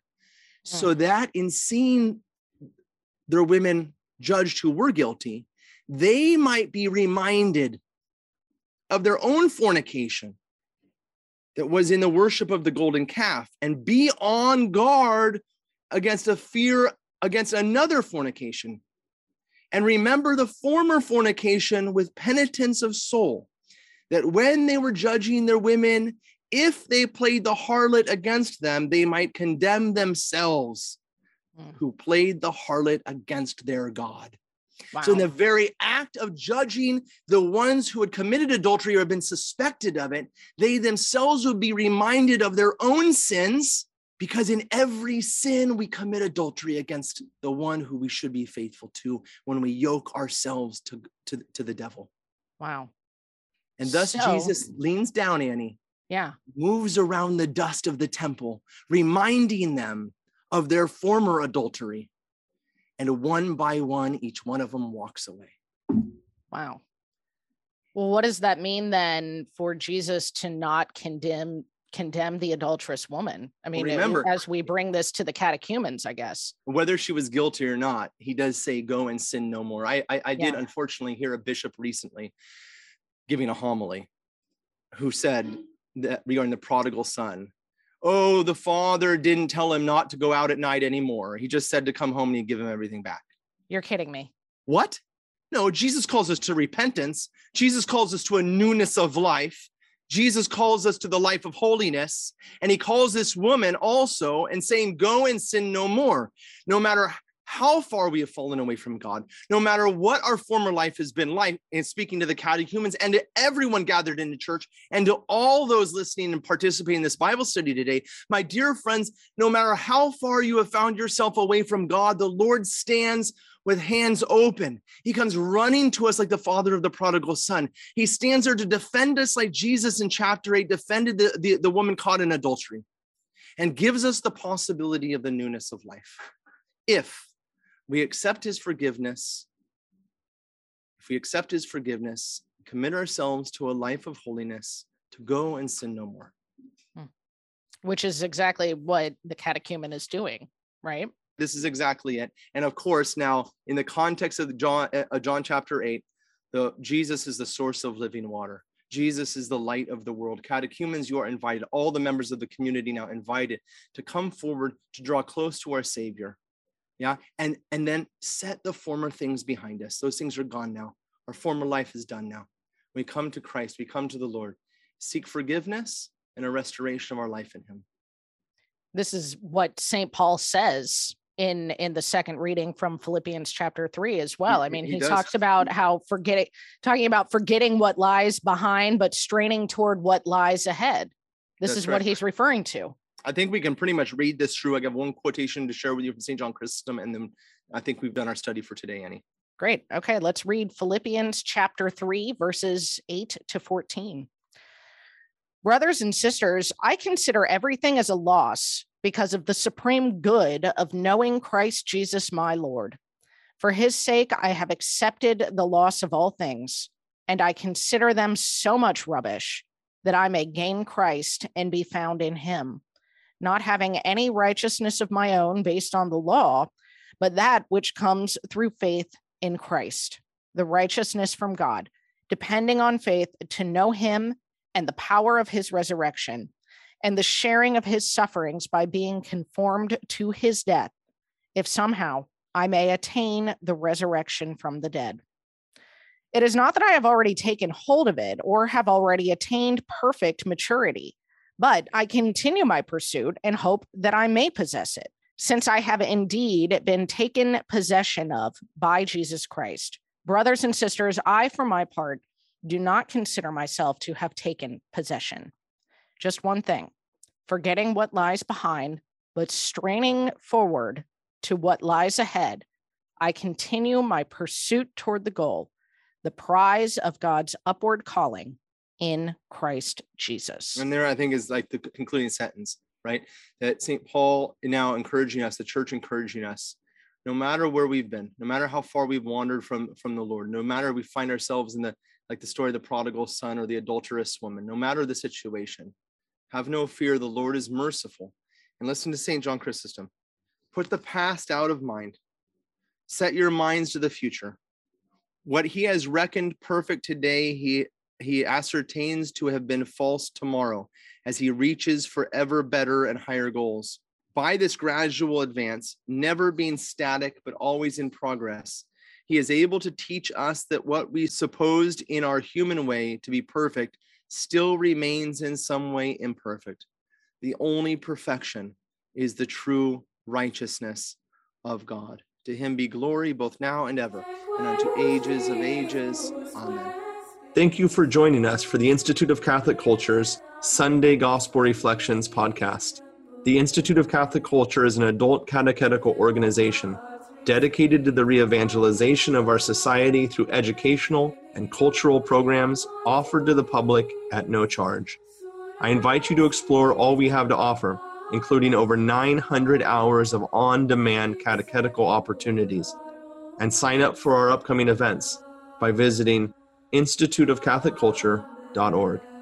[0.63, 0.99] so hmm.
[0.99, 2.21] that in seeing
[3.27, 5.45] their women judged who were guilty,
[5.97, 7.79] they might be reminded
[8.89, 10.35] of their own fornication
[11.55, 15.41] that was in the worship of the golden calf and be on guard
[15.91, 16.91] against a fear
[17.21, 18.81] against another fornication.
[19.71, 23.47] And remember the former fornication with penitence of soul,
[24.09, 26.17] that when they were judging their women,
[26.51, 30.97] if they played the harlot against them, they might condemn themselves
[31.59, 31.75] Mm.
[31.75, 34.35] who played the harlot against their God.
[34.93, 35.01] Wow.
[35.01, 39.07] So, in the very act of judging the ones who had committed adultery or had
[39.07, 43.85] been suspected of it, they themselves would be reminded of their own sins,
[44.19, 48.89] because in every sin we commit adultery against the one who we should be faithful
[48.93, 52.09] to when we yoke ourselves to, to, to the devil.
[52.59, 52.89] wow.
[53.79, 56.33] And thus So- Jesus leans down, Annie, Yeah.
[56.55, 60.13] moves around the dust of the temple, reminding them
[60.51, 62.09] of their former adultery.
[62.99, 65.49] And one by one, each one of them walks away.
[66.51, 66.81] Wow.
[67.93, 73.51] Well, what does that mean then for Jesus to not condemn condemn the adulterous woman?
[73.63, 76.53] I mean, it- remember- as we bring this to the catechumens, I guess.
[76.65, 80.03] whether she was guilty or not, he does say, "Go and sin no more." I
[80.09, 80.59] I, I did Yeah.
[80.59, 82.33] unfortunately hear a bishop recently
[83.27, 84.09] giving a homily
[84.95, 85.55] who said
[85.97, 87.51] that regarding the prodigal son.
[88.03, 91.37] Oh, the father didn't tell him not to go out at night anymore.
[91.37, 93.23] He just said to come home and he'd give him everything back.
[93.69, 94.33] You're kidding me.
[94.65, 94.99] What?
[95.53, 97.29] No, Jesus calls us to repentance.
[97.53, 99.69] Jesus calls us to a newness of life.
[100.09, 102.33] Jesus calls us to the life of holiness.
[102.61, 106.31] And he calls this woman also and saying, Go and sin no more.
[106.67, 107.13] No matter
[107.45, 111.11] how far we have fallen away from God, no matter what our former life has
[111.11, 115.05] been like, and speaking to the catechumens and to everyone gathered in the church and
[115.05, 119.49] to all those listening and participating in this Bible study today, my dear friends, no
[119.49, 123.33] matter how far you have found yourself away from God, the Lord stands
[123.65, 124.81] with hands open.
[125.03, 127.69] He comes running to us like the father of the prodigal son.
[127.95, 131.69] He stands there to defend us like Jesus in chapter 8 defended the, the, the
[131.69, 132.83] woman caught in adultery
[133.57, 136.17] and gives us the possibility of the newness of life.
[136.87, 137.25] If
[137.93, 139.45] we accept his forgiveness,
[140.99, 145.69] if we accept his forgiveness, commit ourselves to a life of holiness, to go and
[145.69, 146.33] sin no more.
[147.83, 150.47] Which is exactly what the catechumen is doing,
[150.81, 151.07] right?
[151.37, 152.31] this is exactly it.
[152.55, 156.03] And of course now in the context of the john uh, john chapter 8
[156.51, 158.63] the jesus is the source of living water.
[158.89, 160.43] Jesus is the light of the world.
[160.43, 161.65] Catechumens you are invited.
[161.71, 163.59] All the members of the community now invited
[163.95, 166.37] to come forward to draw close to our savior
[166.99, 170.93] yeah and and then set the former things behind us those things are gone now
[171.27, 172.45] our former life is done now
[172.95, 174.55] we come to christ we come to the lord
[174.99, 177.83] seek forgiveness and a restoration of our life in him
[178.93, 180.11] This is what St.
[180.11, 184.61] Paul says in in the second reading from Philippians chapter 3 as well.
[184.61, 186.45] I mean, he he, talks about how forgetting
[186.83, 191.11] talking about forgetting what lies behind but straining toward what lies ahead.
[191.59, 191.95] This That's is right.
[191.95, 192.95] what he's referring to.
[193.25, 194.75] I think we can pretty much read this through.
[194.77, 196.37] I have one quotation to share with you from St.
[196.37, 197.31] John Chrysostom, and then
[197.73, 199.23] I think we've done our study for today, Annie.
[199.57, 199.85] Great.
[199.93, 204.27] Okay, let's read Philippians chapter 3, verses 8 to 14.
[205.63, 210.93] Brothers and sisters, I consider everything as a loss because of the supreme good of
[210.93, 212.97] knowing Christ Jesus my Lord.
[213.59, 216.89] For his sake, I have accepted the loss of all things,
[217.29, 219.63] and I consider them so much rubbish
[220.03, 222.81] that I may gain Christ and be found in him,
[223.43, 226.67] not having any righteousness of my own based on the law,
[227.19, 230.19] but that which comes through faith in Christ,
[230.55, 231.89] the righteousness from God,
[232.29, 234.35] depending on faith to know him
[234.73, 236.49] and the power of his resurrection
[237.03, 240.91] and the sharing of his sufferings by being conformed to his death,
[241.53, 242.25] if somehow
[242.55, 245.19] I may attain the resurrection from the dead.
[246.31, 249.85] It is not that I have already taken hold of it or have already attained
[249.87, 251.15] perfect maturity,
[251.59, 256.01] but I continue my pursuit and hope that I may possess it since I have
[256.01, 259.99] indeed been taken possession of by Jesus Christ.
[260.25, 262.21] Brothers and sisters, I, for my part,
[262.65, 265.51] do not consider myself to have taken possession.
[266.19, 266.91] Just one thing
[267.47, 269.01] forgetting what lies behind,
[269.35, 271.03] but straining forward
[271.41, 272.63] to what lies ahead,
[273.19, 275.69] I continue my pursuit toward the goal,
[276.23, 278.57] the prize of God's upward calling
[278.99, 280.77] in Christ Jesus.
[280.77, 283.23] And there, I think, is like the concluding sentence, right?
[283.61, 284.05] That St.
[284.05, 286.75] Paul now encouraging us, the church encouraging us,
[287.25, 290.49] no matter where we've been, no matter how far we've wandered from from the Lord,
[290.49, 291.95] no matter we find ourselves in the
[292.29, 295.93] like the story of the prodigal son or the adulterous woman, no matter the situation,
[296.51, 297.19] have no fear.
[297.19, 298.31] The Lord is merciful.
[298.79, 299.43] And listen to St.
[299.43, 300.09] John Chrysostom.
[300.73, 302.17] Put the past out of mind.
[303.07, 304.57] Set your minds to the future.
[305.45, 307.87] What he has reckoned perfect today, he
[308.23, 310.89] he ascertains to have been false tomorrow
[311.25, 313.99] as he reaches for ever better and higher goals.
[314.35, 318.85] By this gradual advance, never being static but always in progress,
[319.25, 323.31] he is able to teach us that what we supposed in our human way to
[323.31, 323.97] be perfect
[324.27, 326.85] still remains in some way imperfect.
[327.41, 328.75] The only perfection
[329.15, 331.15] is the true righteousness
[331.63, 332.23] of God.
[332.45, 334.25] To him be glory both now and ever,
[334.57, 336.33] and unto ages of ages.
[336.55, 337.02] Amen.
[337.55, 343.01] Thank you for joining us for the Institute of Catholic Culture's Sunday Gospel Reflections podcast.
[343.43, 346.97] The Institute of Catholic Culture is an adult catechetical organization
[347.45, 353.63] dedicated to the re-evangelization of our society through educational and cultural programs offered to the
[353.63, 355.19] public at no charge.
[355.79, 357.99] I invite you to explore all we have to offer,
[358.31, 362.95] including over 900 hours of on-demand catechetical opportunities,
[363.59, 365.43] and sign up for our upcoming events
[365.79, 366.51] by visiting
[366.93, 369.32] instituteofcatholicculture.org.